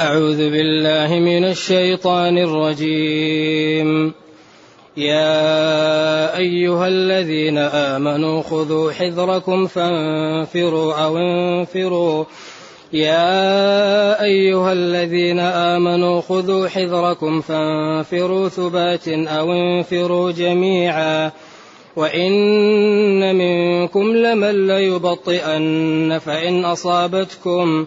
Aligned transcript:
أعوذ 0.00 0.50
بالله 0.50 1.18
من 1.18 1.44
الشيطان 1.44 2.38
الرجيم. 2.38 4.12
يا 4.96 6.36
أيها 6.36 6.88
الذين 6.88 7.58
آمنوا 7.58 8.42
خذوا 8.42 8.92
حذركم 8.92 9.66
فانفروا 9.66 10.94
أو 10.94 11.18
انفروا. 11.18 12.24
يا 12.92 14.22
أيها 14.22 14.72
الذين 14.72 15.38
آمنوا 15.40 16.20
خذوا 16.20 16.68
حذركم 16.68 17.40
فانفروا 17.40 18.48
ثبات 18.48 19.08
أو 19.08 19.52
انفروا 19.52 20.30
جميعا. 20.30 21.30
وإن 21.96 23.36
منكم 23.36 24.16
لمن 24.16 24.66
ليبطئن 24.66 26.18
فإن 26.18 26.64
أصابتكم 26.64 27.86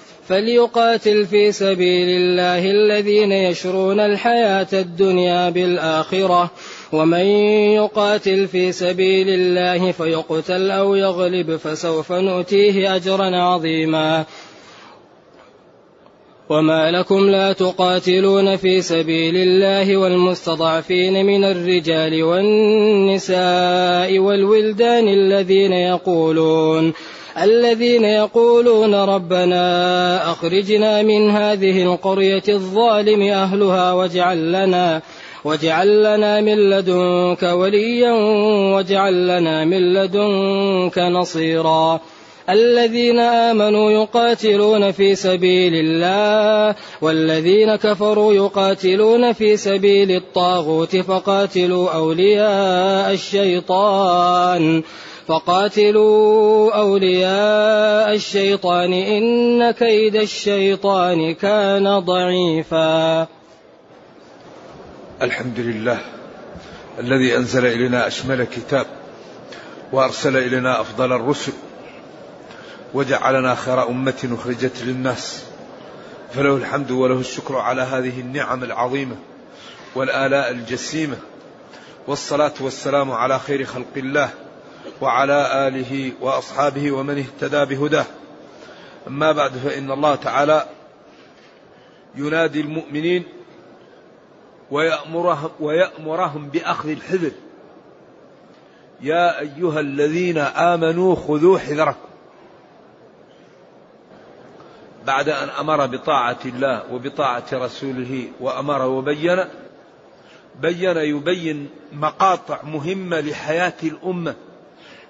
فليقاتل 0.31 1.25
في 1.25 1.51
سبيل 1.51 2.09
الله 2.09 2.71
الذين 2.71 3.31
يشرون 3.31 3.99
الحياة 3.99 4.67
الدنيا 4.73 5.49
بالآخرة. 5.49 6.51
ومن 6.93 7.25
يقاتل 7.75 8.47
في 8.47 8.71
سبيل 8.71 9.29
الله 9.29 9.91
فيقتل 9.91 10.71
أو 10.71 10.95
يغلب 10.95 11.55
فسوف 11.55 12.11
نؤتيه 12.11 12.95
أجرا 12.95 13.35
عظيما. 13.35 14.25
وما 16.49 16.91
لكم 16.91 17.29
لا 17.29 17.53
تقاتلون 17.53 18.55
في 18.55 18.81
سبيل 18.81 19.35
الله 19.35 19.97
والمستضعفين 19.97 21.25
من 21.25 21.43
الرجال 21.43 22.23
والنساء 22.23 23.39
والولدان 24.19 25.07
الذين 25.07 25.73
يقولون 25.73 26.93
الذين 27.37 28.03
يقولون 28.03 28.95
ربنا 28.95 30.31
أخرجنا 30.31 31.01
من 31.01 31.29
هذه 31.29 31.83
القرية 31.83 32.43
الظالم 32.49 33.21
أهلها 33.21 33.93
واجعل 33.93 34.51
لنا 34.51 35.01
واجعل 35.43 36.03
لنا 36.03 36.41
من 36.41 36.69
لدنك 36.69 37.43
وليا 37.43 38.11
واجعل 38.75 39.27
لنا 39.27 39.65
من 39.65 39.93
لدنك 39.93 40.97
نصيرا. 40.97 41.99
الذين 42.49 43.19
آمنوا 43.19 43.91
يقاتلون 43.91 44.91
في 44.91 45.15
سبيل 45.15 45.73
الله 45.75 46.75
والذين 47.01 47.75
كفروا 47.75 48.33
يقاتلون 48.33 49.33
في 49.33 49.57
سبيل 49.57 50.11
الطاغوت 50.11 50.95
فقاتلوا 50.95 51.89
أولياء 51.89 53.13
الشيطان. 53.13 54.83
فقاتلوا 55.31 56.73
أولياء 56.75 58.13
الشيطان 58.15 58.93
إن 58.93 59.71
كيد 59.71 60.15
الشيطان 60.15 61.33
كان 61.33 61.99
ضعيفا. 61.99 63.27
الحمد 65.21 65.59
لله 65.59 65.99
الذي 66.99 67.37
أنزل 67.37 67.65
إلينا 67.65 68.07
أشمل 68.07 68.43
كتاب 68.43 68.85
وأرسل 69.93 70.37
إلينا 70.37 70.81
أفضل 70.81 71.13
الرسل 71.13 71.53
وجعلنا 72.93 73.55
خير 73.55 73.87
أمة 73.87 74.37
أخرجت 74.39 74.83
للناس. 74.83 75.43
فله 76.33 76.55
الحمد 76.55 76.91
وله 76.91 77.19
الشكر 77.19 77.55
على 77.55 77.81
هذه 77.81 78.19
النعم 78.19 78.63
العظيمة 78.63 79.15
والآلاء 79.95 80.51
الجسيمة 80.51 81.17
والصلاة 82.07 82.53
والسلام 82.59 83.11
على 83.11 83.39
خير 83.39 83.65
خلق 83.65 83.95
الله 83.97 84.29
وعلى 85.01 85.67
آله 85.67 86.11
وأصحابه 86.21 86.91
ومن 86.91 87.17
اهتدى 87.17 87.75
بهداه. 87.75 88.05
أما 89.07 89.31
بعد 89.31 89.51
فإن 89.51 89.91
الله 89.91 90.15
تعالى 90.15 90.65
ينادي 92.15 92.61
المؤمنين 92.61 93.23
ويأمرهم, 94.71 95.49
ويأمرهم 95.59 96.49
بأخذ 96.49 96.89
الحذر. 96.89 97.31
يا 99.01 99.39
أيها 99.39 99.79
الذين 99.79 100.37
آمنوا 100.37 101.15
خذوا 101.15 101.59
حذركم. 101.59 102.07
بعد 105.05 105.29
أن 105.29 105.49
أمر 105.49 105.85
بطاعة 105.85 106.39
الله 106.45 106.93
وبطاعة 106.93 107.45
رسوله 107.53 108.27
وأمر 108.39 108.81
وبين 108.85 109.45
بين 110.61 110.97
يبين 110.97 111.69
مقاطع 111.93 112.59
مهمة 112.63 113.19
لحياة 113.19 113.73
الأمة. 113.83 114.35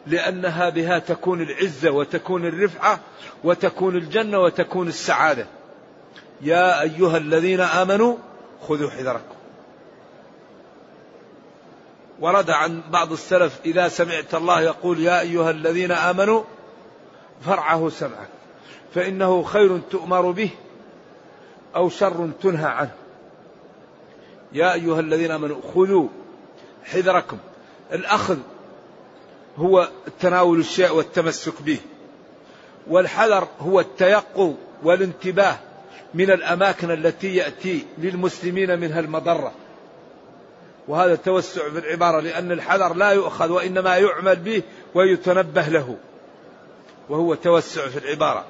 لأنها 0.07 0.69
بها 0.69 0.99
تكون 0.99 1.41
العزة 1.41 1.91
وتكون 1.91 2.45
الرفعة 2.45 2.99
وتكون 3.43 3.95
الجنة 3.95 4.39
وتكون 4.39 4.87
السعادة. 4.87 5.45
يا 6.41 6.81
أيها 6.81 7.17
الذين 7.17 7.61
آمنوا 7.61 8.17
خذوا 8.67 8.89
حذركم. 8.89 9.35
ورد 12.19 12.49
عن 12.49 12.81
بعض 12.91 13.11
السلف 13.11 13.59
إذا 13.65 13.87
سمعت 13.87 14.35
الله 14.35 14.61
يقول 14.61 14.99
يا 14.99 15.19
أيها 15.19 15.51
الذين 15.51 15.91
آمنوا 15.91 16.43
فرعه 17.41 17.89
سمعك 17.89 18.29
فإنه 18.93 19.43
خير 19.43 19.79
تؤمر 19.91 20.31
به 20.31 20.49
أو 21.75 21.89
شر 21.89 22.29
تنهى 22.41 22.69
عنه. 22.69 22.91
يا 24.53 24.73
أيها 24.73 24.99
الذين 24.99 25.31
آمنوا 25.31 25.61
خذوا 25.73 26.07
حذركم. 26.83 27.37
الأخذ 27.93 28.37
هو 29.57 29.89
تناول 30.19 30.59
الشيء 30.59 30.91
والتمسك 30.91 31.61
به. 31.61 31.79
والحذر 32.87 33.47
هو 33.59 33.79
التيقظ 33.79 34.53
والانتباه 34.83 35.59
من 36.13 36.31
الأماكن 36.31 36.91
التي 36.91 37.35
يأتي 37.35 37.85
للمسلمين 37.97 38.79
منها 38.79 38.99
المضرة. 38.99 39.51
وهذا 40.87 41.15
توسع 41.15 41.69
في 41.69 41.79
العبارة 41.79 42.19
لأن 42.19 42.51
الحذر 42.51 42.93
لا 42.93 43.11
يؤخذ 43.11 43.51
وإنما 43.51 43.97
يعمل 43.97 44.35
به 44.35 44.63
ويتنبه 44.93 45.67
له. 45.67 45.97
وهو 47.09 47.35
توسع 47.35 47.87
في 47.87 47.97
العبارة. 47.97 48.45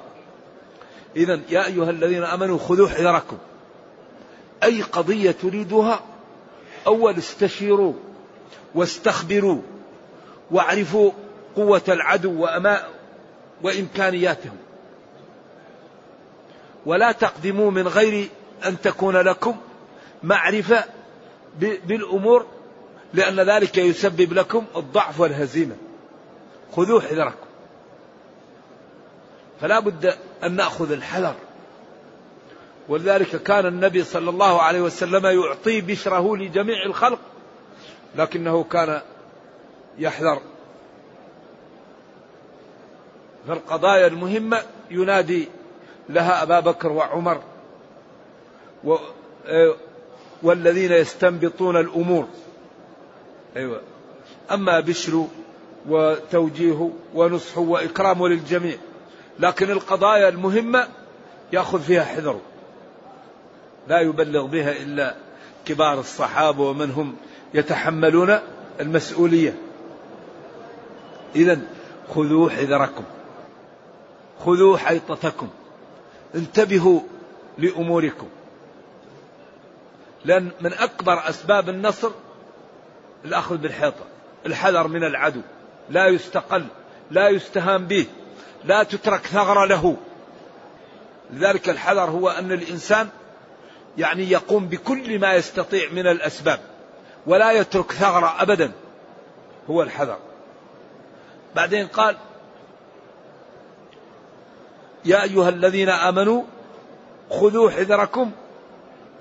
إذا 1.16 1.40
يا 1.50 1.66
أيها 1.66 1.90
الذين 1.90 2.24
آمنوا 2.24 2.58
خذوا 2.58 2.88
حذركم. 2.88 3.38
أي 4.62 4.82
قضية 4.82 5.30
تريدها؟ 5.30 6.00
أول 6.86 7.18
استشيروا 7.18 7.92
واستخبروا. 8.74 9.62
واعرفوا 10.52 11.10
قوة 11.56 11.82
العدو 11.88 12.42
وأما 12.42 12.88
وإمكانياتهم. 13.62 14.56
ولا 16.86 17.12
تقدموا 17.12 17.70
من 17.70 17.88
غير 17.88 18.28
أن 18.66 18.80
تكون 18.80 19.16
لكم 19.16 19.56
معرفة 20.22 20.84
بالأمور 21.60 22.46
لأن 23.14 23.40
ذلك 23.40 23.78
يسبب 23.78 24.32
لكم 24.32 24.64
الضعف 24.76 25.20
والهزيمة. 25.20 25.76
خذوا 26.76 27.00
حذركم. 27.00 27.46
فلا 29.60 29.80
بد 29.80 30.14
أن 30.42 30.56
نأخذ 30.56 30.92
الحذر. 30.92 31.34
ولذلك 32.88 33.42
كان 33.42 33.66
النبي 33.66 34.04
صلى 34.04 34.30
الله 34.30 34.62
عليه 34.62 34.80
وسلم 34.80 35.26
يعطي 35.26 35.80
بشره 35.80 36.36
لجميع 36.36 36.86
الخلق 36.86 37.18
لكنه 38.16 38.64
كان 38.64 39.00
يحذر. 39.98 40.40
في 43.46 43.52
القضايا 43.52 44.06
المهمة 44.06 44.62
ينادي 44.90 45.48
لها 46.08 46.42
أبا 46.42 46.60
بكر 46.60 46.92
وعمر 46.92 47.42
و 48.84 48.96
والذين 50.42 50.92
يستنبطون 50.92 51.76
الأمور. 51.76 52.28
أيوة. 53.56 53.80
أما 54.50 54.80
بشر 54.80 55.26
وتوجيه 55.88 56.90
ونصح 57.14 57.58
وإكرام 57.58 58.26
للجميع. 58.26 58.76
لكن 59.38 59.70
القضايا 59.70 60.28
المهمة 60.28 60.88
يأخذ 61.52 61.80
فيها 61.80 62.04
حذره 62.04 62.40
لا 63.88 64.00
يبلغ 64.00 64.46
بها 64.46 64.72
إلا 64.72 65.14
كبار 65.64 66.00
الصحابة 66.00 66.62
ومن 66.62 66.90
هم 66.90 67.16
يتحملون 67.54 68.38
المسؤولية. 68.80 69.56
إذا 71.36 71.60
خذوا 72.14 72.50
حذركم. 72.50 73.04
خذوا 74.44 74.76
حيطتكم. 74.76 75.48
انتبهوا 76.34 77.00
لأموركم. 77.58 78.28
لأن 80.24 80.50
من 80.60 80.72
أكبر 80.72 81.28
أسباب 81.28 81.68
النصر 81.68 82.10
الأخذ 83.24 83.56
بالحيطة. 83.56 84.04
الحذر 84.46 84.88
من 84.88 85.04
العدو. 85.04 85.40
لا 85.90 86.06
يستقل 86.06 86.66
لا 87.10 87.28
يستهان 87.28 87.86
به 87.86 88.06
لا 88.64 88.82
تترك 88.82 89.26
ثغرة 89.26 89.64
له. 89.64 89.96
لذلك 91.30 91.68
الحذر 91.68 92.10
هو 92.10 92.28
أن 92.28 92.52
الإنسان 92.52 93.08
يعني 93.98 94.30
يقوم 94.30 94.66
بكل 94.66 95.18
ما 95.18 95.34
يستطيع 95.34 95.90
من 95.92 96.06
الأسباب 96.06 96.60
ولا 97.26 97.52
يترك 97.52 97.92
ثغرة 97.92 98.42
أبدا. 98.42 98.72
هو 99.70 99.82
الحذر. 99.82 100.18
بعدين 101.56 101.86
قال 101.86 102.16
يا 105.04 105.22
أيها 105.22 105.48
الذين 105.48 105.88
آمنوا 105.88 106.42
خذوا 107.30 107.70
حذركم 107.70 108.30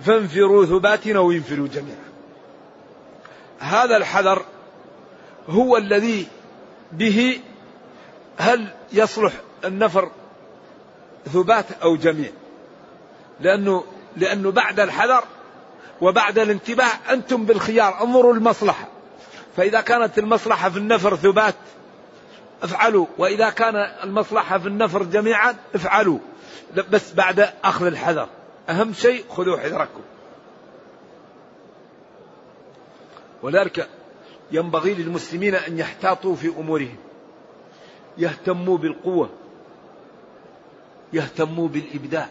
فانفروا 0.05 0.65
ثبات 0.65 1.07
أو 1.07 1.31
انفروا 1.31 1.67
جميعا. 1.67 2.11
هذا 3.59 3.97
الحذر 3.97 4.45
هو 5.49 5.77
الذي 5.77 6.27
به 6.91 7.39
هل 8.37 8.67
يصلح 8.93 9.33
النفر 9.65 10.11
ثبات 11.33 11.65
أو 11.83 11.95
جميع؟ 11.95 12.31
لأنه 13.39 13.83
لأنه 14.17 14.51
بعد 14.51 14.79
الحذر 14.79 15.23
وبعد 16.01 16.39
الانتباه 16.39 16.91
أنتم 17.09 17.45
بالخيار 17.45 18.03
انظروا 18.03 18.33
المصلحة. 18.33 18.87
فإذا 19.57 19.81
كانت 19.81 20.17
المصلحة 20.19 20.69
في 20.69 20.77
النفر 20.77 21.15
ثبات 21.15 21.55
افعلوا. 22.63 23.05
وإذا 23.17 23.49
كان 23.49 23.75
المصلحة 23.75 24.57
في 24.57 24.67
النفر 24.67 25.03
جميعا 25.03 25.55
افعلوا. 25.75 26.19
بس 26.91 27.13
بعد 27.13 27.49
أخذ 27.63 27.85
الحذر. 27.85 28.29
أهم 28.69 28.93
شيء 28.93 29.25
خذوا 29.29 29.57
حذركم. 29.57 30.01
ولذلك 33.43 33.89
ينبغي 34.51 34.93
للمسلمين 34.93 35.55
أن 35.55 35.79
يحتاطوا 35.79 36.35
في 36.35 36.47
أمورهم. 36.47 36.97
يهتموا 38.17 38.77
بالقوة. 38.77 39.29
يهتموا 41.13 41.67
بالإبداع. 41.67 42.29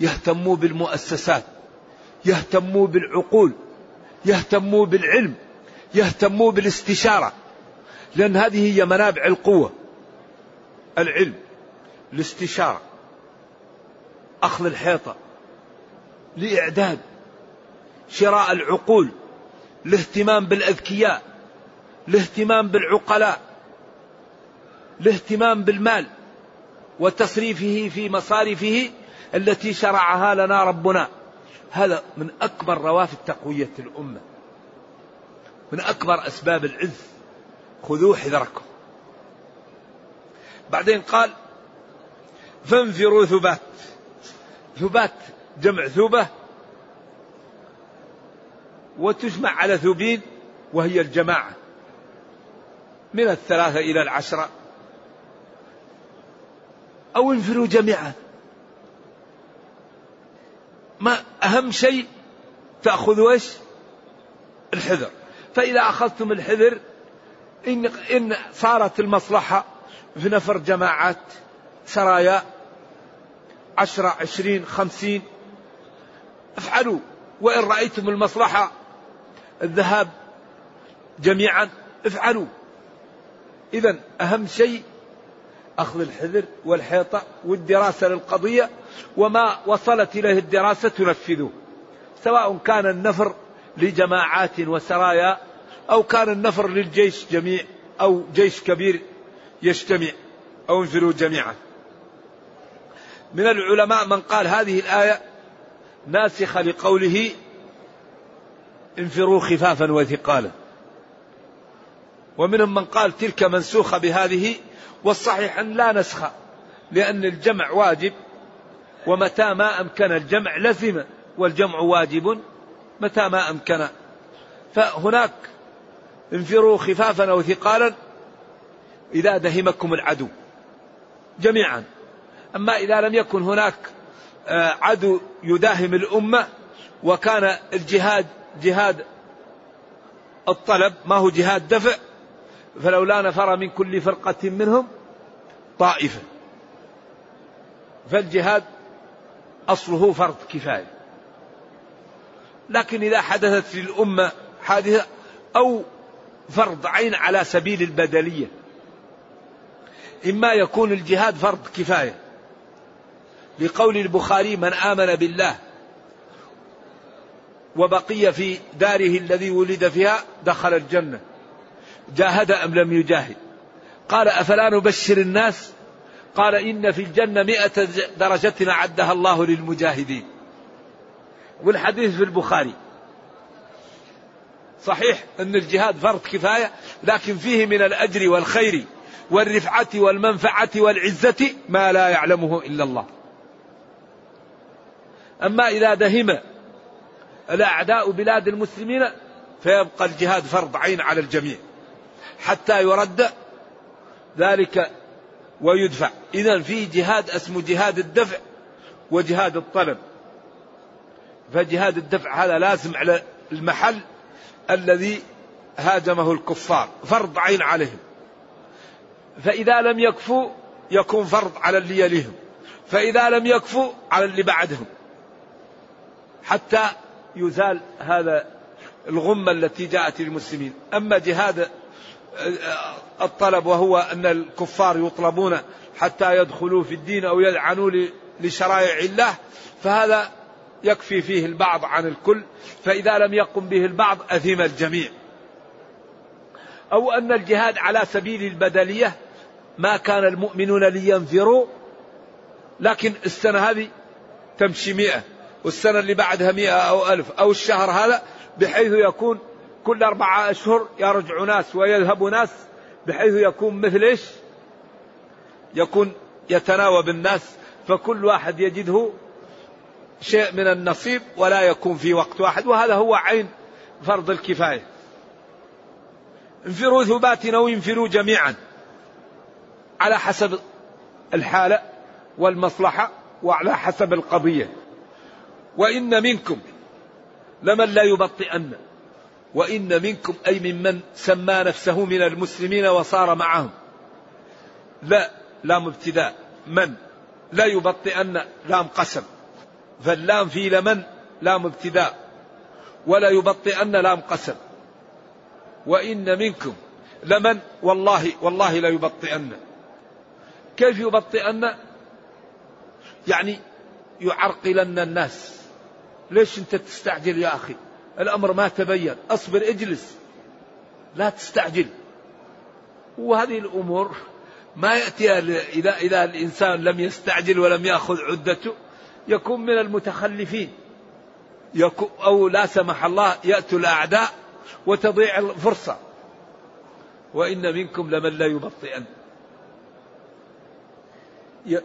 يهتموا 0.00 0.56
بالمؤسسات. 0.56 1.44
يهتموا 2.24 2.86
بالعقول. 2.86 3.52
يهتموا 4.24 4.86
بالعلم. 4.86 5.34
يهتموا 5.94 6.52
بالاستشارة. 6.52 7.32
لأن 8.16 8.36
هذه 8.36 8.74
هي 8.74 8.84
منابع 8.84 9.24
القوة 9.24 9.72
العلم 10.98 11.34
الاستشارة 12.12 12.80
أخذ 14.42 14.66
الحيطة 14.66 15.16
لإعداد 16.36 16.98
شراء 18.08 18.52
العقول 18.52 19.08
الاهتمام 19.86 20.46
بالأذكياء 20.46 21.22
الاهتمام 22.08 22.68
بالعقلاء 22.68 23.40
الاهتمام 25.00 25.64
بالمال 25.64 26.06
وتصريفه 27.00 27.90
في 27.94 28.08
مصارفه 28.08 28.90
التي 29.34 29.72
شرعها 29.72 30.34
لنا 30.34 30.64
ربنا. 30.64 31.08
هذا 31.70 32.02
من 32.16 32.30
أكبر 32.42 32.78
روافد 32.78 33.16
تقوية 33.26 33.70
الأمة 33.78 34.20
من 35.72 35.80
أكبر 35.80 36.26
أسباب 36.26 36.64
العز. 36.64 37.09
خذوا 37.82 38.16
حذركم. 38.16 38.62
بعدين 40.70 41.02
قال 41.02 41.30
فانفروا 42.64 43.24
ثبات. 43.24 43.60
ثبات 44.80 45.12
جمع 45.62 45.88
ثوبة 45.88 46.26
وتجمع 48.98 49.50
على 49.50 49.78
ثوبين 49.78 50.20
وهي 50.72 51.00
الجماعة. 51.00 51.52
من 53.14 53.28
الثلاثة 53.28 53.80
إلى 53.80 54.02
العشرة. 54.02 54.48
أو 57.16 57.32
انفروا 57.32 57.66
جميعا. 57.66 58.12
ما 61.00 61.16
أهم 61.42 61.70
شيء 61.70 62.06
تأخذوا 62.82 63.30
إيش؟ 63.30 63.50
الحذر. 64.74 65.10
فإذا 65.54 65.80
أخذتم 65.80 66.32
الحذر 66.32 66.78
إن, 67.66 67.86
إن 67.86 68.36
صارت 68.52 69.00
المصلحة 69.00 69.64
في 70.22 70.28
نفر 70.28 70.58
جماعات 70.58 71.18
سرايا 71.86 72.42
عشرة 73.78 74.16
عشرين 74.20 74.64
خمسين. 74.64 75.22
افعلوا. 76.56 76.98
وإن 77.40 77.64
رأيتم 77.64 78.08
المصلحة 78.08 78.72
الذهاب 79.62 80.08
جميعا 81.18 81.70
افعلوا. 82.06 82.46
إذا 83.74 83.96
أهم 84.20 84.46
شيء 84.46 84.82
أخذ 85.78 86.00
الحذر 86.00 86.44
والحيطة 86.64 87.22
والدراسة 87.44 88.08
للقضية 88.08 88.70
وما 89.16 89.58
وصلت 89.66 90.16
إليه 90.16 90.38
الدراسة 90.38 90.88
تنفذه. 90.88 91.50
سواء 92.24 92.56
كان 92.56 92.86
النفر 92.86 93.34
لجماعات 93.76 94.60
وسرايا 94.60 95.49
أو 95.90 96.02
كان 96.02 96.28
النفر 96.28 96.68
للجيش 96.68 97.24
جميع 97.30 97.60
أو 98.00 98.24
جيش 98.34 98.60
كبير 98.60 99.00
يجتمع. 99.62 100.08
أو 100.68 100.82
انفروا 100.82 101.12
جميعا. 101.12 101.54
من 103.34 103.46
العلماء 103.46 104.06
من 104.06 104.20
قال 104.20 104.46
هذه 104.46 104.80
الآية 104.80 105.20
ناسخة 106.06 106.62
لقوله 106.62 107.30
انفروا 108.98 109.40
خفافا 109.40 109.92
وثقالا. 109.92 110.50
ومنهم 112.38 112.74
من 112.74 112.84
قال 112.84 113.16
تلك 113.16 113.42
منسوخة 113.42 113.98
بهذه 113.98 114.54
والصحيح 115.04 115.58
أن 115.58 115.72
لا 115.72 115.92
نسخ 115.92 116.30
لأن 116.92 117.24
الجمع 117.24 117.70
واجب 117.70 118.12
ومتى 119.06 119.54
ما 119.54 119.80
أمكن 119.80 120.12
الجمع 120.12 120.56
لزم 120.56 121.04
والجمع 121.38 121.78
واجب 121.78 122.40
متى 123.00 123.28
ما 123.28 123.50
أمكن. 123.50 123.86
فهناك 124.74 125.32
انفروا 126.32 126.78
خفافا 126.78 127.30
أو 127.30 127.42
ثقالا 127.42 127.94
إذا 129.14 129.36
دهمكم 129.36 129.94
العدو. 129.94 130.28
جميعا. 131.40 131.84
أما 132.56 132.76
إذا 132.76 133.00
لم 133.00 133.14
يكن 133.14 133.42
هناك 133.42 133.74
آه، 134.48 134.76
عدو 134.82 135.20
يداهم 135.42 135.94
الأمة 135.94 136.46
وكان 137.02 137.56
الجهاد 137.72 138.26
جهاد 138.62 139.04
الطلب 140.48 140.94
ما 141.06 141.16
هو 141.16 141.30
جهاد 141.30 141.68
دفع 141.68 141.96
فلولا 142.82 143.22
نفر 143.22 143.56
من 143.56 143.70
كل 143.70 144.00
فرقة 144.00 144.50
منهم 144.50 144.88
طائفة. 145.78 146.20
فالجهاد 148.10 148.64
أصله 149.68 150.12
فرض 150.12 150.36
كفاية. 150.52 150.86
لكن 152.70 153.02
إذا 153.02 153.20
حدثت 153.20 153.76
للأمة 153.76 154.32
حادثة 154.62 155.06
أو 155.56 155.82
فرض 156.50 156.86
عين 156.86 157.14
على 157.14 157.44
سبيل 157.44 157.82
البدلية. 157.82 158.46
إما 160.26 160.52
يكون 160.52 160.92
الجهاد 160.92 161.34
فرض 161.34 161.58
كفاية. 161.76 162.14
لقول 163.58 163.96
البخاري 163.96 164.56
من 164.56 164.72
آمن 164.72 165.14
بالله 165.14 165.56
وبقي 167.76 168.32
في 168.32 168.58
داره 168.78 169.18
الذي 169.18 169.50
ولد 169.50 169.88
فيها 169.88 170.24
دخل 170.44 170.74
الجنة. 170.74 171.20
جاهد 172.16 172.50
أم 172.50 172.74
لم 172.74 172.92
يجاهد؟ 172.92 173.36
قال 174.08 174.28
أفلا 174.28 174.70
نبشر 174.70 175.18
الناس؟ 175.18 175.72
قال 176.36 176.54
إن 176.54 176.92
في 176.92 177.02
الجنة 177.02 177.42
مئة 177.42 177.88
درجة 178.18 178.70
أعدها 178.70 179.12
الله 179.12 179.46
للمجاهدين. 179.46 180.24
والحديث 181.64 182.16
في 182.16 182.24
البخاري. 182.24 182.74
صحيح 184.84 185.24
أن 185.40 185.54
الجهاد 185.54 185.96
فرض 185.96 186.20
كفاية 186.20 186.70
لكن 187.04 187.36
فيه 187.36 187.66
من 187.66 187.82
الأجر 187.82 188.28
والخير 188.28 188.84
والرفعة 189.30 189.88
والمنفعة 189.94 190.70
والعزة 190.76 191.50
ما 191.68 191.92
لا 191.92 192.08
يعلمه 192.08 192.58
إلا 192.58 192.84
الله. 192.84 193.06
أما 195.42 195.68
إذا 195.68 195.94
دهم 195.94 196.38
الأعداء 197.50 198.10
بلاد 198.10 198.48
المسلمين 198.48 199.08
فيبقى 199.62 200.04
الجهاد 200.04 200.42
فرض 200.42 200.76
عين 200.76 201.00
على 201.00 201.20
الجميع 201.20 201.56
حتى 202.38 202.82
يرد 202.82 203.28
ذلك 204.38 204.90
ويدفع. 205.60 206.10
إذا 206.34 206.58
في 206.58 206.86
جهاد 206.86 207.30
اسمه 207.30 207.62
جهاد 207.62 207.98
الدفع 207.98 208.36
وجهاد 209.10 209.56
الطلب. 209.56 209.98
فجهاد 211.54 211.96
الدفع 211.96 212.44
هذا 212.44 212.58
لازم 212.58 212.96
على 212.96 213.22
المحل 213.52 214.00
الذي 214.70 215.22
هاجمه 215.78 216.32
الكفار 216.32 216.88
فرض 217.04 217.38
عين 217.38 217.62
عليهم. 217.62 217.98
فإذا 219.44 219.80
لم 219.80 219.98
يكفوا 219.98 220.50
يكون 220.90 221.24
فرض 221.24 221.52
على 221.56 221.78
اللي 221.78 221.98
يليهم. 221.98 222.32
فإذا 222.86 223.30
لم 223.30 223.46
يكفوا 223.46 223.92
على 224.10 224.24
اللي 224.24 224.42
بعدهم. 224.42 224.86
حتى 226.44 226.88
يزال 227.36 227.80
هذا 227.98 228.46
الغمة 229.08 229.52
التي 229.52 229.86
جاءت 229.86 230.20
للمسلمين. 230.20 230.72
أما 230.94 231.18
جهاد 231.18 231.68
الطلب 233.20 233.66
وهو 233.66 233.98
أن 233.98 234.26
الكفار 234.26 235.06
يطلبون 235.06 235.58
حتى 235.98 236.36
يدخلوا 236.36 236.82
في 236.82 236.94
الدين 236.94 237.24
أو 237.24 237.40
يلعنوا 237.40 237.90
لشرائع 238.40 238.98
الله 238.98 239.34
فهذا 239.82 240.30
يكفي 240.84 241.22
فيه 241.22 241.46
البعض 241.46 241.84
عن 241.84 242.06
الكل 242.06 242.42
فإذا 242.84 243.18
لم 243.18 243.34
يقم 243.34 243.68
به 243.68 243.84
البعض 243.84 244.18
أثم 244.30 244.60
الجميع. 244.60 245.08
أو 246.92 247.10
أن 247.10 247.32
الجهاد 247.32 247.78
على 247.78 248.00
سبيل 248.04 248.42
البدلية 248.42 249.12
ما 249.78 249.96
كان 249.96 250.24
المؤمنون 250.24 250.84
لينفروا 250.84 251.66
لكن 252.80 253.12
السنة 253.26 253.58
هذه 253.58 253.88
تمشي 254.58 254.94
مئة 254.94 255.22
والسنة 255.64 255.98
اللي 255.98 256.14
بعدها 256.14 256.52
مئة 256.52 256.72
أو 256.72 257.12
ألف 257.12 257.30
أو 257.30 257.50
الشهر 257.50 257.90
هذا 257.90 258.22
بحيث 258.58 258.92
يكون 258.92 259.38
كل 259.84 260.02
أربعة 260.02 260.50
أشهر 260.50 260.88
يرجع 260.98 261.44
ناس 261.44 261.76
ويذهب 261.76 262.22
ناس 262.22 262.50
بحيث 263.06 263.34
يكون 263.34 263.80
مثل 263.80 264.02
إيش؟ 264.02 264.22
يكون 265.74 266.12
يتناوب 266.50 267.08
الناس 267.08 267.56
فكل 267.88 268.24
واحد 268.24 268.60
يجده 268.60 269.10
شيء 270.20 270.52
من 270.52 270.66
النصيب 270.66 271.22
ولا 271.36 271.60
يكون 271.62 271.96
في 271.96 272.14
وقت 272.14 272.40
واحد 272.40 272.66
وهذا 272.66 272.94
هو 272.94 273.14
عين 273.14 273.48
فرض 274.02 274.30
الكفاية. 274.30 274.86
انفروا 276.66 277.04
ثبات 277.04 277.46
أو 277.46 277.68
انفروا 277.68 278.08
جميعا 278.08 278.54
على 280.00 280.18
حسب 280.18 280.58
الحالة 281.34 281.82
والمصلحة 282.38 283.10
وعلى 283.42 283.76
حسب 283.76 284.12
القضية. 284.12 284.70
وإن 285.76 286.22
منكم 286.22 286.58
لمن 287.62 287.84
لا 287.84 288.02
يبطئن 288.02 288.72
وإن 289.54 290.02
منكم 290.02 290.34
أي 290.46 290.72
ممن 290.72 291.00
سمى 291.14 291.54
نفسه 291.54 292.04
من 292.04 292.22
المسلمين 292.22 292.86
وصار 292.86 293.34
معهم. 293.34 293.70
لا 295.02 295.30
لام 295.64 295.86
ابتداء 295.86 296.34
من؟ 296.66 296.94
لا 297.52 297.64
يبطئن 297.64 298.44
لام 298.68 298.86
قسم 298.86 299.22
فاللام 300.04 300.48
في 300.48 300.68
لمن؟ 300.68 301.02
لام 301.42 301.66
ابتداء. 301.66 302.18
ولا 303.06 303.28
يبطئن 303.28 303.92
لام 303.92 304.20
قسم. 304.20 304.54
وإن 305.86 306.38
منكم 306.38 306.74
لمن؟ 307.24 307.58
والله 307.82 308.32
والله 308.42 308.78
لا 308.78 308.88
يبطئن. 308.88 309.52
كيف 310.76 310.98
يبطئن؟ 310.98 311.74
يعني 313.28 313.58
يعرقلن 314.20 314.98
الناس. 314.98 315.60
ليش 316.30 316.58
انت 316.58 316.74
تستعجل 316.74 317.38
يا 317.38 317.54
أخي؟ 317.54 317.74
الأمر 318.18 318.52
ما 318.52 318.68
تبين. 318.68 319.16
أصبر 319.30 319.68
اجلس. 319.68 320.16
لا 321.16 321.30
تستعجل. 321.30 321.86
وهذه 323.18 323.58
الأمور 323.58 324.16
ما 324.76 324.94
ياتي 324.94 325.38
إذا 325.58 325.96
إذا 325.96 326.24
الإنسان 326.24 326.84
لم 326.84 327.00
يستعجل 327.00 327.58
ولم 327.58 327.86
يأخذ 327.86 328.16
عدته. 328.20 328.74
يكون 329.28 329.60
من 329.60 329.78
المتخلفين. 329.78 330.72
أو 332.24 332.48
لا 332.48 332.66
سمح 332.66 333.04
الله 333.04 333.36
يأتوا 333.44 333.78
الأعداء 333.78 334.28
وتضيع 334.86 335.38
الفرصة. 335.38 335.96
وإن 337.34 337.74
منكم 337.74 338.10
لمن 338.10 338.38
لا 338.38 338.46
يبطئن. 338.46 339.04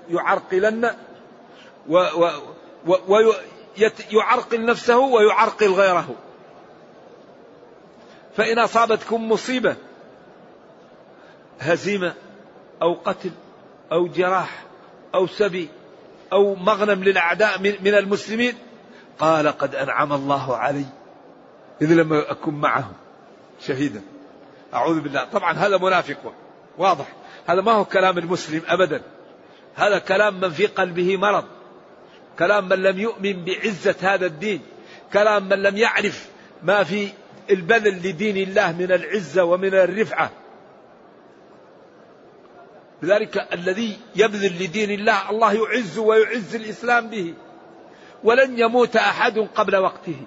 يعرقلن 0.09 0.95
ويعرقل 3.07 4.65
نفسه 4.65 4.97
ويعرقل 4.97 5.67
غيره. 5.67 6.15
فإن 8.35 8.59
أصابتكم 8.59 9.29
مصيبة 9.29 9.75
هزيمة 11.59 12.13
أو 12.81 12.93
قتل 12.93 13.31
أو 13.91 14.07
جراح 14.07 14.63
أو 15.15 15.27
سبي 15.27 15.69
أو 16.33 16.55
مغنم 16.55 17.03
للأعداء 17.03 17.59
من 17.59 17.93
المسلمين؟ 17.93 18.53
قال 19.19 19.47
قد 19.47 19.75
أنعم 19.75 20.13
الله 20.13 20.57
علي. 20.57 20.85
إذ 21.81 21.93
لم 21.93 22.13
أكن 22.13 22.53
معهم 22.53 22.93
شهيدا. 23.67 24.01
أعوذ 24.73 25.01
بالله. 25.01 25.23
طبعا 25.23 25.53
هذا 25.53 25.77
منافق. 25.77 26.33
واضح. 26.77 27.05
هذا 27.47 27.61
ما 27.61 27.71
هو 27.71 27.85
كلام 27.85 28.17
المسلم 28.17 28.61
أبدا. 28.67 29.01
هذا 29.75 29.99
كلام 29.99 30.39
من 30.41 30.49
في 30.49 30.65
قلبه 30.65 31.17
مرض. 31.17 31.45
كلام 32.39 32.69
من 32.69 32.83
لم 32.83 32.99
يؤمن 32.99 33.45
بعزة 33.45 33.95
هذا 34.01 34.25
الدين. 34.25 34.61
كلام 35.13 35.49
من 35.49 35.63
لم 35.63 35.77
يعرف 35.77 36.29
ما 36.63 36.83
في 36.83 37.09
البذل 37.49 38.09
لدين 38.09 38.37
الله 38.37 38.71
من 38.71 38.91
العزة 38.91 39.43
ومن 39.43 39.73
الرفعة. 39.73 40.31
لذلك 43.05 43.47
الذي 43.53 43.99
يبذل 44.15 44.63
لدين 44.63 44.91
الله 44.91 45.29
الله 45.29 45.53
يعز 45.53 45.97
ويعز 45.97 46.55
الإسلام 46.55 47.09
به. 47.09 47.33
ولن 48.23 48.59
يموت 48.59 48.95
أحد 48.95 49.39
قبل 49.55 49.75
وقته. 49.75 50.17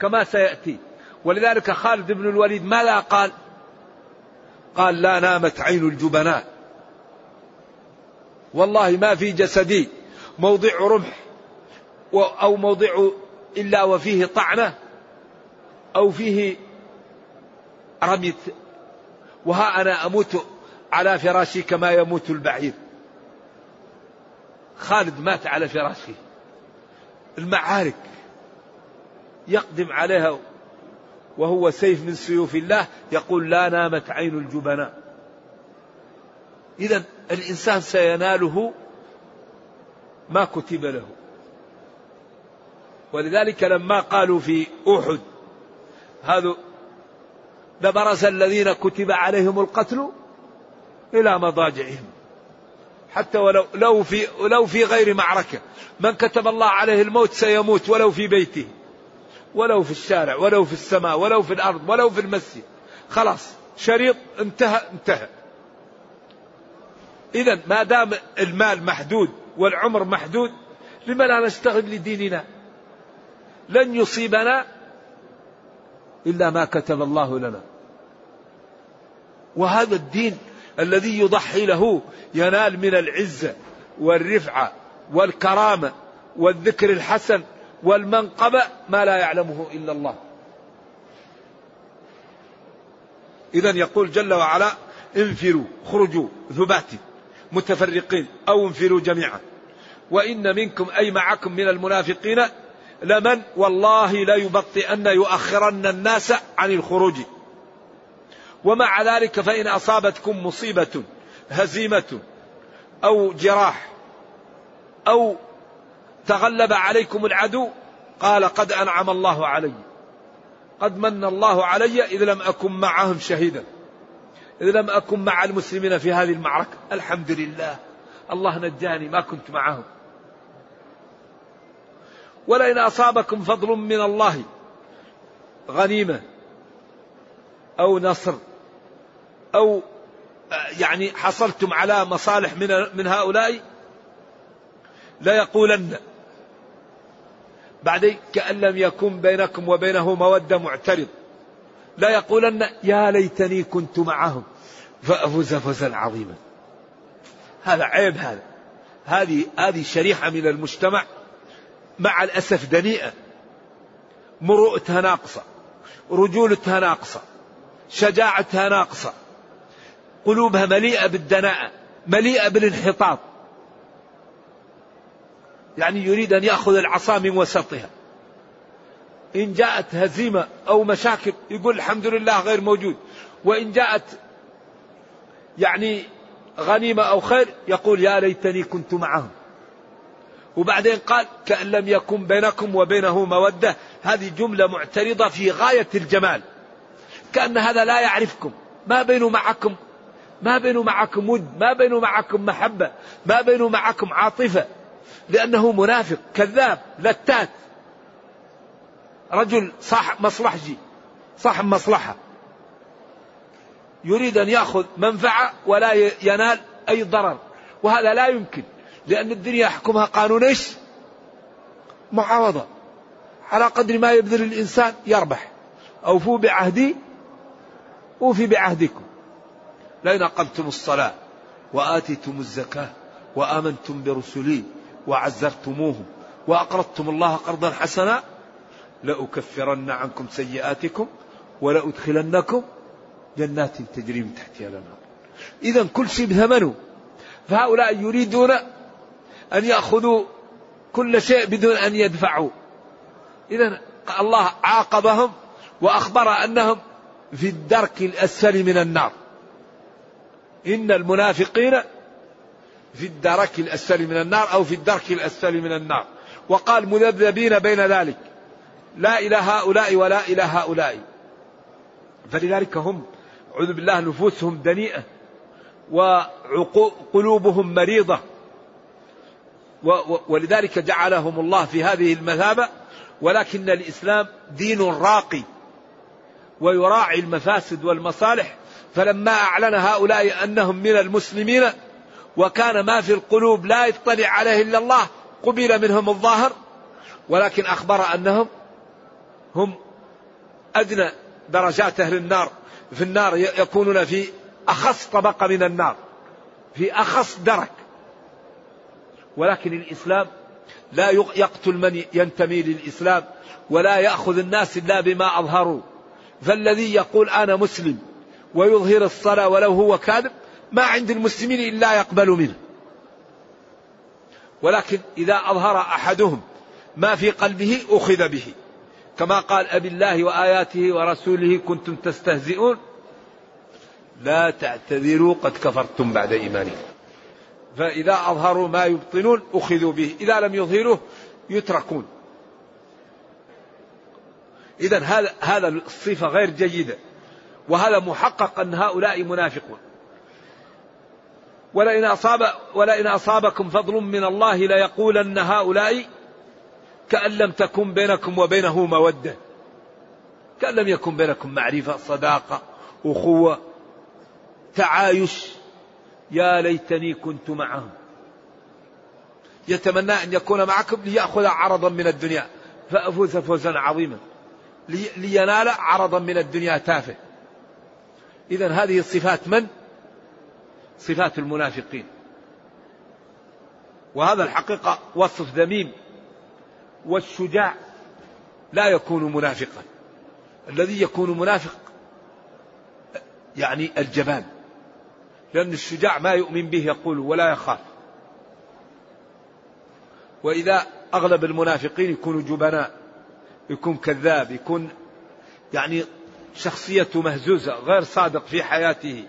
كما 0.00 0.24
سيأتي. 0.24 0.76
ولذلك 1.24 1.70
خالد 1.70 2.12
بن 2.12 2.28
الوليد 2.28 2.64
ماذا 2.64 3.00
قال؟ 3.00 3.32
قال 4.76 5.02
لا 5.02 5.20
نامت 5.20 5.60
عين 5.60 5.88
الجبناء. 5.88 6.44
والله 8.54 8.90
ما 8.90 9.14
في 9.14 9.32
جسدي 9.32 9.88
موضع 10.38 10.78
رمح 10.80 11.16
أو 12.14 12.56
موضع 12.56 13.08
إلا 13.56 13.82
وفيه 13.82 14.26
طعنة 14.26 14.74
أو 15.96 16.10
فيه 16.10 16.56
رمية 18.04 18.34
وها 19.46 19.80
أنا 19.80 20.06
أموت 20.06 20.46
على 20.92 21.18
فراشي 21.18 21.62
كما 21.62 21.90
يموت 21.90 22.30
البعير. 22.30 22.72
خالد 24.78 25.20
مات 25.20 25.46
على 25.46 25.68
فراشه 25.68 26.14
المعارك 27.38 27.94
يقدم 29.48 29.92
عليها 29.92 30.38
وهو 31.38 31.70
سيف 31.70 32.04
من 32.04 32.14
سيوف 32.14 32.54
الله 32.54 32.86
يقول 33.12 33.50
لا 33.50 33.68
نامت 33.68 34.10
عين 34.10 34.38
الجبناء. 34.38 34.94
إذا 36.80 37.02
الإنسان 37.30 37.80
سيناله 37.80 38.72
ما 40.30 40.44
كتب 40.44 40.84
له. 40.84 41.06
ولذلك 43.12 43.64
لما 43.64 44.00
قالوا 44.00 44.40
في 44.40 44.66
أحد 44.88 45.20
هذا 46.22 46.54
لبرز 47.80 48.24
الذين 48.24 48.72
كتب 48.72 49.10
عليهم 49.10 49.60
القتل 49.60 50.10
إلى 51.14 51.38
مضاجعهم. 51.38 52.04
حتى 53.10 53.38
ولو 53.38 53.66
لو 53.74 54.02
في 54.02 54.26
لو 54.40 54.66
في 54.66 54.84
غير 54.84 55.14
معركة. 55.14 55.60
من 56.00 56.10
كتب 56.10 56.48
الله 56.48 56.66
عليه 56.66 57.02
الموت 57.02 57.32
سيموت 57.32 57.88
ولو 57.88 58.10
في 58.10 58.28
بيته. 58.28 58.66
ولو 59.54 59.82
في 59.82 59.90
الشارع 59.90 60.36
ولو 60.36 60.64
في 60.64 60.72
السماء 60.72 61.18
ولو 61.18 61.42
في 61.42 61.54
الأرض 61.54 61.88
ولو 61.88 62.10
في 62.10 62.20
المسجد. 62.20 62.62
خلاص 63.10 63.52
شريط 63.76 64.16
انتهى 64.40 64.80
انتهى. 64.92 65.28
إذا 67.34 67.58
ما 67.66 67.82
دام 67.82 68.10
المال 68.38 68.84
محدود 68.84 69.30
والعمر 69.58 70.04
محدود 70.04 70.50
لما 71.06 71.24
لا 71.24 71.46
نشتغل 71.46 71.94
لديننا؟ 71.94 72.44
لن 73.68 73.94
يصيبنا 73.94 74.66
إلا 76.26 76.50
ما 76.50 76.64
كتب 76.64 77.02
الله 77.02 77.38
لنا. 77.38 77.60
وهذا 79.56 79.94
الدين 79.94 80.38
الذي 80.78 81.18
يضحي 81.18 81.66
له 81.66 82.02
ينال 82.34 82.80
من 82.80 82.94
العزة 82.94 83.54
والرفعة 84.00 84.72
والكرامة 85.12 85.92
والذكر 86.36 86.90
الحسن 86.90 87.42
والمنقبة 87.82 88.62
ما 88.88 89.04
لا 89.04 89.16
يعلمه 89.16 89.66
إلا 89.72 89.92
الله. 89.92 90.14
إذا 93.54 93.70
يقول 93.70 94.10
جل 94.10 94.34
وعلا 94.34 94.72
انفروا 95.16 95.64
خرجوا 95.84 96.28
ثباتي 96.56 96.98
متفرقين 97.52 98.26
أو 98.48 98.66
انفروا 98.66 99.00
جميعا. 99.00 99.40
وإن 100.10 100.54
منكم 100.56 100.86
أي 100.96 101.10
معكم 101.10 101.52
من 101.52 101.68
المنافقين 101.68 102.42
لمن 103.02 103.42
والله 103.56 104.12
لا 104.12 104.34
يبطئن 104.34 105.06
يؤخرن 105.06 105.86
الناس 105.86 106.32
عن 106.58 106.70
الخروج. 106.70 107.14
ومع 108.64 109.02
ذلك 109.02 109.40
فإن 109.40 109.66
أصابتكم 109.66 110.46
مصيبة 110.46 111.02
هزيمة 111.50 112.20
أو 113.04 113.32
جراح 113.32 113.88
أو 115.08 115.36
تغلب 116.26 116.72
عليكم 116.72 117.26
العدو 117.26 117.68
قال 118.20 118.44
قد 118.44 118.72
أنعم 118.72 119.10
الله 119.10 119.46
علي. 119.46 119.72
قد 120.80 120.98
من 120.98 121.24
الله 121.24 121.66
علي 121.66 122.04
إذ 122.04 122.24
لم 122.24 122.42
أكن 122.42 122.72
معهم 122.72 123.18
شهيدا. 123.18 123.64
إذ 124.60 124.66
لم 124.66 124.90
أكن 124.90 125.24
مع 125.24 125.44
المسلمين 125.44 125.98
في 125.98 126.12
هذه 126.12 126.32
المعركة. 126.32 126.78
الحمد 126.92 127.30
لله. 127.30 127.76
الله 128.32 128.58
نجاني 128.58 129.08
ما 129.08 129.20
كنت 129.20 129.50
معهم. 129.50 129.82
ولئن 132.48 132.78
أصابكم 132.78 133.42
فضل 133.42 133.68
من 133.68 134.00
الله 134.00 134.42
غنيمة 135.70 136.20
أو 137.80 137.98
نصر 137.98 138.34
أو 139.54 139.82
يعني 140.78 141.12
حصلتم 141.12 141.72
على 141.72 142.04
مصالح 142.04 142.56
من 142.56 142.68
من 142.94 143.06
هؤلاء 143.06 143.60
لا 145.20 145.36
يقولن 145.36 145.96
بعدين 147.82 148.18
كأن 148.32 148.60
لم 148.60 148.76
يكن 148.76 149.20
بينكم 149.20 149.68
وبينه 149.68 150.14
مودة 150.14 150.58
معترض 150.58 151.08
لا 151.98 152.10
يقولن 152.10 152.68
يا 152.82 153.10
ليتني 153.10 153.62
كنت 153.62 153.98
معهم 153.98 154.42
فأفوز 155.02 155.54
فوزا 155.54 155.96
عظيما. 155.96 156.34
هذا 157.64 157.84
عيب 157.84 158.16
هذا 158.16 158.42
هذه 159.04 159.44
هذه 159.58 159.82
شريحة 159.82 160.30
من 160.30 160.46
المجتمع 160.46 161.04
مع 161.98 162.22
الأسف 162.22 162.70
دنيئة 162.70 163.12
مروءتها 164.40 165.00
ناقصة 165.00 165.42
رجولتها 166.10 166.80
ناقصة. 166.80 167.20
شجاعتها 167.88 168.68
ناقصة. 168.68 169.12
قلوبها 170.24 170.66
مليئة 170.66 171.06
بالدناءة 171.06 171.70
مليئة 172.06 172.48
بالانحطاط. 172.48 173.18
يعني 175.78 176.04
يريد 176.04 176.32
أن 176.32 176.44
يأخذ 176.44 176.76
العصا 176.76 177.18
من 177.18 177.30
وسطها. 177.30 177.88
إن 179.36 179.52
جاءت 179.52 179.94
هزيمة 179.94 180.48
أو 180.68 180.84
مشاكل 180.84 181.32
يقول 181.50 181.76
الحمد 181.76 182.06
لله 182.06 182.40
غير 182.40 182.60
موجود. 182.60 182.96
وإن 183.44 183.72
جاءت 183.72 184.02
يعني 185.58 186.04
غنيمة 186.60 187.02
أو 187.02 187.20
خير 187.20 187.48
يقول 187.68 188.02
يا 188.02 188.20
ليتني 188.20 188.62
كنت 188.62 188.94
معهم. 188.94 189.28
وبعدين 190.56 190.98
قال 190.98 191.26
كأن 191.46 191.70
لم 191.70 191.88
يكن 191.88 192.26
بينكم 192.26 192.76
وبينه 192.76 193.24
مودة. 193.24 193.76
هذه 194.02 194.28
جملة 194.38 194.66
معترضة 194.66 195.28
في 195.28 195.50
غاية 195.50 195.88
الجمال. 195.94 196.42
كأن 197.36 197.58
هذا 197.58 197.84
لا 197.84 198.00
يعرفكم. 198.00 198.52
ما 198.86 199.02
بينه 199.02 199.28
معكم. 199.28 199.74
ما 200.42 200.58
بينه 200.58 200.82
معكم 200.82 201.30
ود. 201.30 201.48
ما 201.60 201.72
بينه 201.72 202.00
معكم 202.00 202.46
محبة. 202.46 202.90
ما 203.26 203.40
بينه 203.40 203.68
معكم 203.68 204.12
عاطفة. 204.12 204.66
لأنه 205.28 205.72
منافق 205.72 206.18
كذاب 206.34 206.78
لتات. 206.98 207.48
رجل 209.32 209.72
صاحب 209.80 210.24
مصلحجي. 210.24 210.76
صاحب 211.38 211.64
مصلحة. 211.64 212.14
يريد 214.04 214.38
أن 214.38 214.48
يأخذ 214.48 214.84
منفعة 214.96 215.52
ولا 215.66 215.92
ينال 216.22 216.58
أي 216.88 217.02
ضرر. 217.02 217.38
وهذا 217.82 218.14
لا 218.14 218.26
يمكن. 218.26 218.62
لأن 219.06 219.32
الدنيا 219.32 219.66
يحكمها 219.66 220.04
قانون 220.04 220.44
إيش؟ 220.44 220.72
معاوضة 222.12 222.66
على 223.50 223.64
قدر 223.64 223.98
ما 223.98 224.12
يبذل 224.12 224.42
الإنسان 224.42 224.94
يربح. 225.06 225.50
أوفوا 226.06 226.38
بعهدي 226.38 226.96
أوفي 228.22 228.46
بعهدكم. 228.46 229.02
لئن 230.04 230.22
أقمتم 230.22 230.68
الصلاة 230.68 231.14
وآتيتم 231.72 232.38
الزكاة 232.38 232.90
وآمنتم 233.36 234.02
برسلي 234.04 234.62
وعزرتموهم 235.06 236.04
وأقرضتم 236.48 237.08
الله 237.08 237.36
قرضا 237.36 237.70
حسنا 237.70 238.22
لأكفرن 239.04 239.90
عنكم 239.90 240.26
سيئاتكم 240.30 241.06
ولأدخلنكم 241.60 242.62
جنات 243.38 243.76
تجري 243.94 244.20
من 244.20 244.34
تحتها 244.34 244.68
الأنهار. 244.68 244.98
إذا 245.62 245.86
كل 245.92 246.08
شيء 246.08 246.26
بثمنه. 246.26 246.74
فهؤلاء 247.48 248.00
يريدون 248.00 248.50
أن 249.52 249.64
يأخذوا 249.64 250.24
كل 250.92 251.22
شيء 251.22 251.46
بدون 251.46 251.76
أن 251.76 251.94
يدفعوا. 251.94 252.50
إذا 253.50 253.80
الله 254.20 254.50
عاقبهم 254.62 255.32
وأخبر 255.80 256.44
أنهم 256.44 256.78
في 257.32 257.48
الدرك 257.48 258.02
الأسفل 258.02 258.64
من 258.64 258.78
النار. 258.78 259.12
إن 260.66 260.90
المنافقين 260.90 261.82
في 262.94 263.06
الدرك 263.06 263.58
الأسفل 263.58 264.06
من 264.06 264.16
النار 264.16 264.52
أو 264.52 264.64
في 264.64 264.74
الدرك 264.74 265.10
الأسفل 265.10 265.60
من 265.60 265.72
النار. 265.72 266.06
وقال 266.48 266.88
مذبذبين 266.88 267.58
بين 267.58 267.80
ذلك. 267.80 268.16
لا 268.96 269.18
إلى 269.18 269.36
هؤلاء 269.36 269.94
ولا 269.94 270.26
إلى 270.28 270.42
هؤلاء. 270.42 270.98
فلذلك 272.32 272.76
هم 272.76 273.06
أعوذ 273.54 273.72
بالله 273.72 274.00
نفوسهم 274.00 274.62
دنيئة. 274.64 275.02
وقلوبهم 275.92 277.74
مريضة. 277.74 278.20
ولذلك 280.28 280.78
جعلهم 280.78 281.40
الله 281.40 281.64
في 281.64 281.84
هذه 281.84 282.12
المثابة. 282.12 282.68
ولكن 283.22 283.70
الإسلام 283.70 284.26
دين 284.50 284.80
راقي. 284.82 285.42
ويراعي 286.60 287.18
المفاسد 287.18 287.84
والمصالح. 287.84 288.56
فلما 288.94 289.32
أعلن 289.32 289.74
هؤلاء 289.74 290.44
أنهم 290.44 290.76
من 290.76 290.96
المسلمين 290.96 291.62
وكان 292.36 292.80
ما 292.80 293.00
في 293.00 293.12
القلوب 293.12 293.66
لا 293.66 293.86
يطلع 293.86 294.28
عليه 294.28 294.62
إلا 294.62 294.78
الله 294.78 295.06
قبل 295.42 295.82
منهم 295.82 296.08
الظاهر. 296.08 296.52
ولكن 297.28 297.66
أخبر 297.66 298.14
أنهم 298.14 298.48
هم 299.54 299.74
أدنى 300.76 301.10
درجات 301.48 302.00
أهل 302.00 302.14
النار. 302.14 302.50
في 302.92 303.04
النار 303.04 303.36
يكونون 303.36 304.04
في 304.04 304.28
أخص 304.68 305.06
طبقة 305.06 305.46
من 305.46 305.62
النار 305.62 305.96
في 306.74 306.92
أخص 306.92 307.38
درك. 307.38 307.70
ولكن 309.36 309.72
الإسلام 309.72 310.26
لا 310.92 311.10
يقتل 311.10 311.72
من 311.72 312.02
ينتمي 312.14 312.62
للإسلام 312.62 313.24
ولا 313.70 313.96
يأخذ 313.96 314.38
الناس 314.38 314.76
إلا 314.76 315.00
بما 315.00 315.38
أظهروا. 315.38 315.80
فالذي 316.42 316.94
يقول 316.94 317.28
أنا 317.28 317.56
مسلم 317.56 317.98
ويظهر 318.54 319.04
الصلاة 319.04 319.48
ولو 319.48 319.72
هو 319.72 319.98
كاذب 319.98 320.30
ما 320.72 320.82
عند 320.82 321.10
المسلمين 321.10 321.74
إلا 321.74 321.94
يقبل 321.96 322.30
منه. 322.30 322.54
ولكن 324.62 324.98
إذا 325.18 325.40
أظهر 325.44 325.76
أحدهم 325.76 326.40
ما 326.96 327.14
في 327.14 327.30
قلبه 327.30 327.80
أخذ 327.90 328.28
به. 328.28 328.44
كما 329.18 329.40
قال 329.40 329.66
أبي 329.66 329.88
الله 329.88 330.24
وآياته 330.24 330.94
ورسوله 330.94 331.58
كنتم 331.58 331.94
تستهزئون 331.94 332.76
لا 334.22 334.50
تعتذروا 334.50 335.34
قد 335.42 335.52
كفرتم 335.52 336.12
بعد 336.12 336.32
إيمانكم. 336.32 336.76
فإذا 337.78 338.12
أظهروا 338.26 338.68
ما 338.68 338.84
يبطنون 338.84 339.42
أخذوا 339.54 339.92
به 339.92 340.14
إذا 340.20 340.40
لم 340.40 340.54
يظهروه 340.54 341.00
يتركون. 341.50 342.06
إذا 344.80 344.98
هذا 344.98 345.34
هذا 345.40 345.68
الصفة 345.68 346.26
غير 346.26 346.50
جيدة. 346.50 346.96
وهذا 347.68 347.98
محقق 347.98 348.60
أن 348.60 348.74
هؤلاء 348.74 349.22
منافقون. 349.22 349.78
ولئن 351.74 352.04
أصاب 352.04 352.40
ولئن 352.74 353.06
أصابكم 353.06 353.70
فضل 353.70 353.94
من 353.94 354.24
الله 354.24 354.56
ليقولن 354.56 355.38
هؤلاء 355.38 356.04
كأن 357.08 357.30
لم 357.30 357.50
تكن 357.50 357.94
بينكم 357.94 358.38
وبينه 358.38 358.86
مودة. 358.86 359.36
كأن 360.60 360.74
لم 360.74 360.88
يكن 360.88 361.16
بينكم 361.16 361.54
معرفة 361.54 361.96
صداقة 361.96 362.62
أخوة 363.04 363.58
تعايش. 364.74 365.46
يا 366.30 366.60
ليتني 366.60 367.14
كنت 367.14 367.50
معهم. 367.50 367.90
يتمنى 369.68 370.12
أن 370.12 370.32
يكون 370.32 370.64
معكم 370.64 370.96
ليأخذ 371.04 371.46
عرضا 371.46 371.88
من 371.88 372.06
الدنيا. 372.06 372.46
فأفوز 372.90 373.36
فوزا 373.36 373.72
عظيما. 373.78 374.18
لينال 374.88 375.68
عرضا 375.68 376.18
من 376.18 376.38
الدنيا 376.38 376.78
تافه. 376.78 377.14
إذا 378.50 378.68
هذه 378.68 379.00
صفات 379.00 379.48
من؟ 379.48 379.66
صفات 380.98 381.38
المنافقين. 381.38 382.06
وهذا 384.14 384.44
الحقيقة 384.44 384.98
وصف 385.14 385.54
ذميم 385.54 385.92
والشجاع 387.06 387.74
لا 388.72 388.88
يكون 388.88 389.32
منافقا. 389.32 389.82
الذي 390.68 391.02
يكون 391.02 391.38
منافق 391.38 391.76
يعني 393.56 393.90
الجبان. 393.98 394.44
لأن 395.54 395.72
الشجاع 395.72 396.18
ما 396.18 396.30
يؤمن 396.30 396.70
به 396.70 396.84
يقول 396.84 397.18
ولا 397.18 397.52
يخاف. 397.52 397.78
وإذا 400.42 400.86
أغلب 401.14 401.44
المنافقين 401.44 402.10
يكونوا 402.10 402.42
جبناء 402.42 403.05
يكون 403.70 403.96
كذاب 403.96 404.50
يكون 404.50 404.88
يعني 405.74 406.04
شخصيته 406.56 407.22
مهزوزة 407.22 407.74
غير 407.74 408.02
صادق 408.02 408.46
في 408.46 408.62
حياته. 408.62 409.24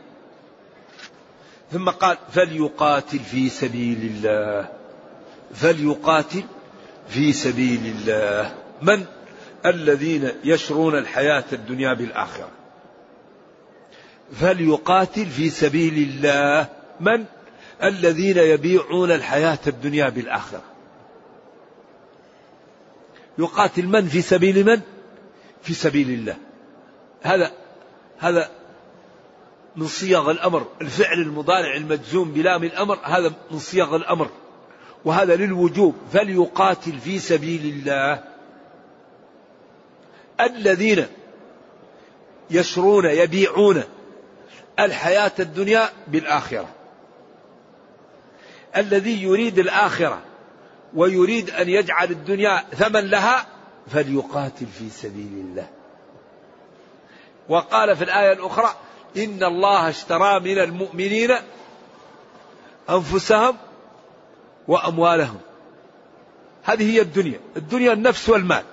ثم 1.71 1.89
قال 1.89 2.17
فليقاتل 2.32 3.19
في 3.19 3.50
سبيل 3.50 3.97
الله. 4.02 4.69
فليقاتل 5.54 6.43
في 7.08 7.34
سبيل 7.34 7.86
الله. 7.86 8.56
من 8.82 9.06
الذين 9.65 10.32
يشرون 10.43 10.97
الحياة 10.97 11.43
الدنيا 11.54 11.93
بالآخرة؟ 11.93 12.50
فليقاتل 14.34 15.26
في 15.26 15.50
سبيل 15.50 15.93
الله. 15.93 16.67
من 17.00 17.26
الذين 17.84 18.38
يبيعون 18.38 19.12
الحياة 19.12 19.60
الدنيا 19.67 20.10
بالآخرة؟ 20.10 20.62
يقاتل 23.39 23.86
من 23.86 24.08
في 24.08 24.21
سبيل 24.21 24.65
من؟ 24.65 24.82
في 25.62 25.73
سبيل 25.73 26.10
الله. 26.10 26.38
هذا 27.21 27.52
هذا 28.17 28.50
من 29.76 29.88
صيغ 29.88 30.32
الأمر. 30.32 30.67
الفعل 30.82 31.21
المضارع 31.21 31.76
المجزوم 31.76 32.32
بلام 32.32 32.63
الأمر 32.63 33.00
هذا 33.04 33.34
من 33.52 33.60
صيغ 33.60 33.95
الأمر. 33.95 34.30
وهذا 35.06 35.36
للوجوب. 35.36 35.95
فليقاتل 36.13 37.00
في 37.00 37.19
سبيل 37.19 37.65
الله. 37.65 38.23
الذين 40.41 41.06
يشرون 42.50 43.06
يبيعون 43.06 43.84
الحياة 44.80 45.32
الدنيا 45.39 45.89
بالآخرة. 46.08 46.69
الذي 48.78 49.23
يريد 49.23 49.60
الآخرة. 49.60 50.21
ويريد 50.93 51.50
أن 51.50 51.69
يجعل 51.69 52.12
الدنيا 52.12 52.58
ثمن 52.58 53.10
لها 53.10 53.45
فليقاتل 53.88 54.65
في 54.65 54.89
سبيل 54.89 55.45
الله. 55.50 55.67
وقال 57.50 57.95
في 57.95 58.04
الآية 58.04 58.34
الأخرى 58.34 58.76
إن 59.17 59.43
الله 59.43 59.89
اشترى 59.89 60.39
من 60.39 60.60
المؤمنين 60.60 61.32
أنفسهم 62.89 63.58
وأموالهم. 64.67 65.39
هذه 66.63 66.91
هي 66.91 67.02
الدنيا 67.02 67.39
الدنيا 67.58 67.93
النفس 67.93 68.30
والمال. 68.30 68.63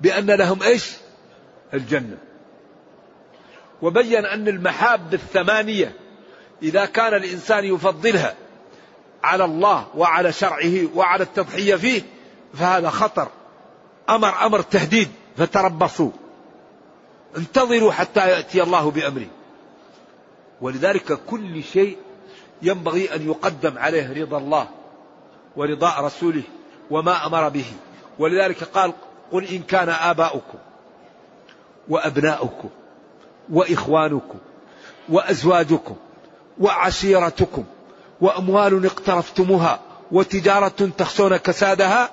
بأن 0.00 0.30
لهم 0.30 0.62
إيش؟ 0.62 0.92
الجنة. 1.74 2.18
وبين 3.82 4.24
أن 4.24 4.48
المحاب 4.48 5.14
الثمانية 5.14 5.92
إذا 6.62 6.84
كان 6.84 7.14
الإنسان 7.14 7.64
يفضلها 7.64 8.34
على 9.22 9.44
الله 9.44 9.86
وعلى 9.94 10.32
شرعه 10.32 10.96
وعلى 10.96 11.22
التضحية 11.22 11.74
فيه 11.74 12.02
فهذا 12.54 12.90
خطر. 12.90 13.28
أمر 14.08 14.46
أمر 14.46 14.60
تهديد 14.60 15.08
فتربصوا. 15.36 16.10
انتظروا 17.36 17.92
حتى 17.92 18.28
يأتي 18.30 18.62
الله 18.62 18.90
بأمره. 18.90 19.28
ولذلك 20.60 21.18
كل 21.26 21.64
شيء 21.64 21.96
ينبغي 22.62 23.14
أن 23.14 23.26
يقدم 23.26 23.78
عليه 23.78 24.22
رضا 24.22 24.38
الله 24.38 24.68
ورضاء 25.56 26.04
رسوله 26.04 26.42
وما 26.90 27.26
أمر 27.26 27.48
به. 27.48 27.66
ولذلك 28.18 28.64
قال 28.64 28.92
قل 29.32 29.44
إن 29.44 29.62
كان 29.62 29.88
آباؤكم 29.88 30.58
وأبناؤكم 31.88 32.68
وإخوانكم 33.52 34.38
وأزواجكم 35.08 35.96
وعشيرتكم 36.60 37.64
وأموال 38.20 38.86
اقترفتموها 38.86 39.80
وتجارة 40.12 40.90
تخشون 40.98 41.36
كسادها 41.36 42.10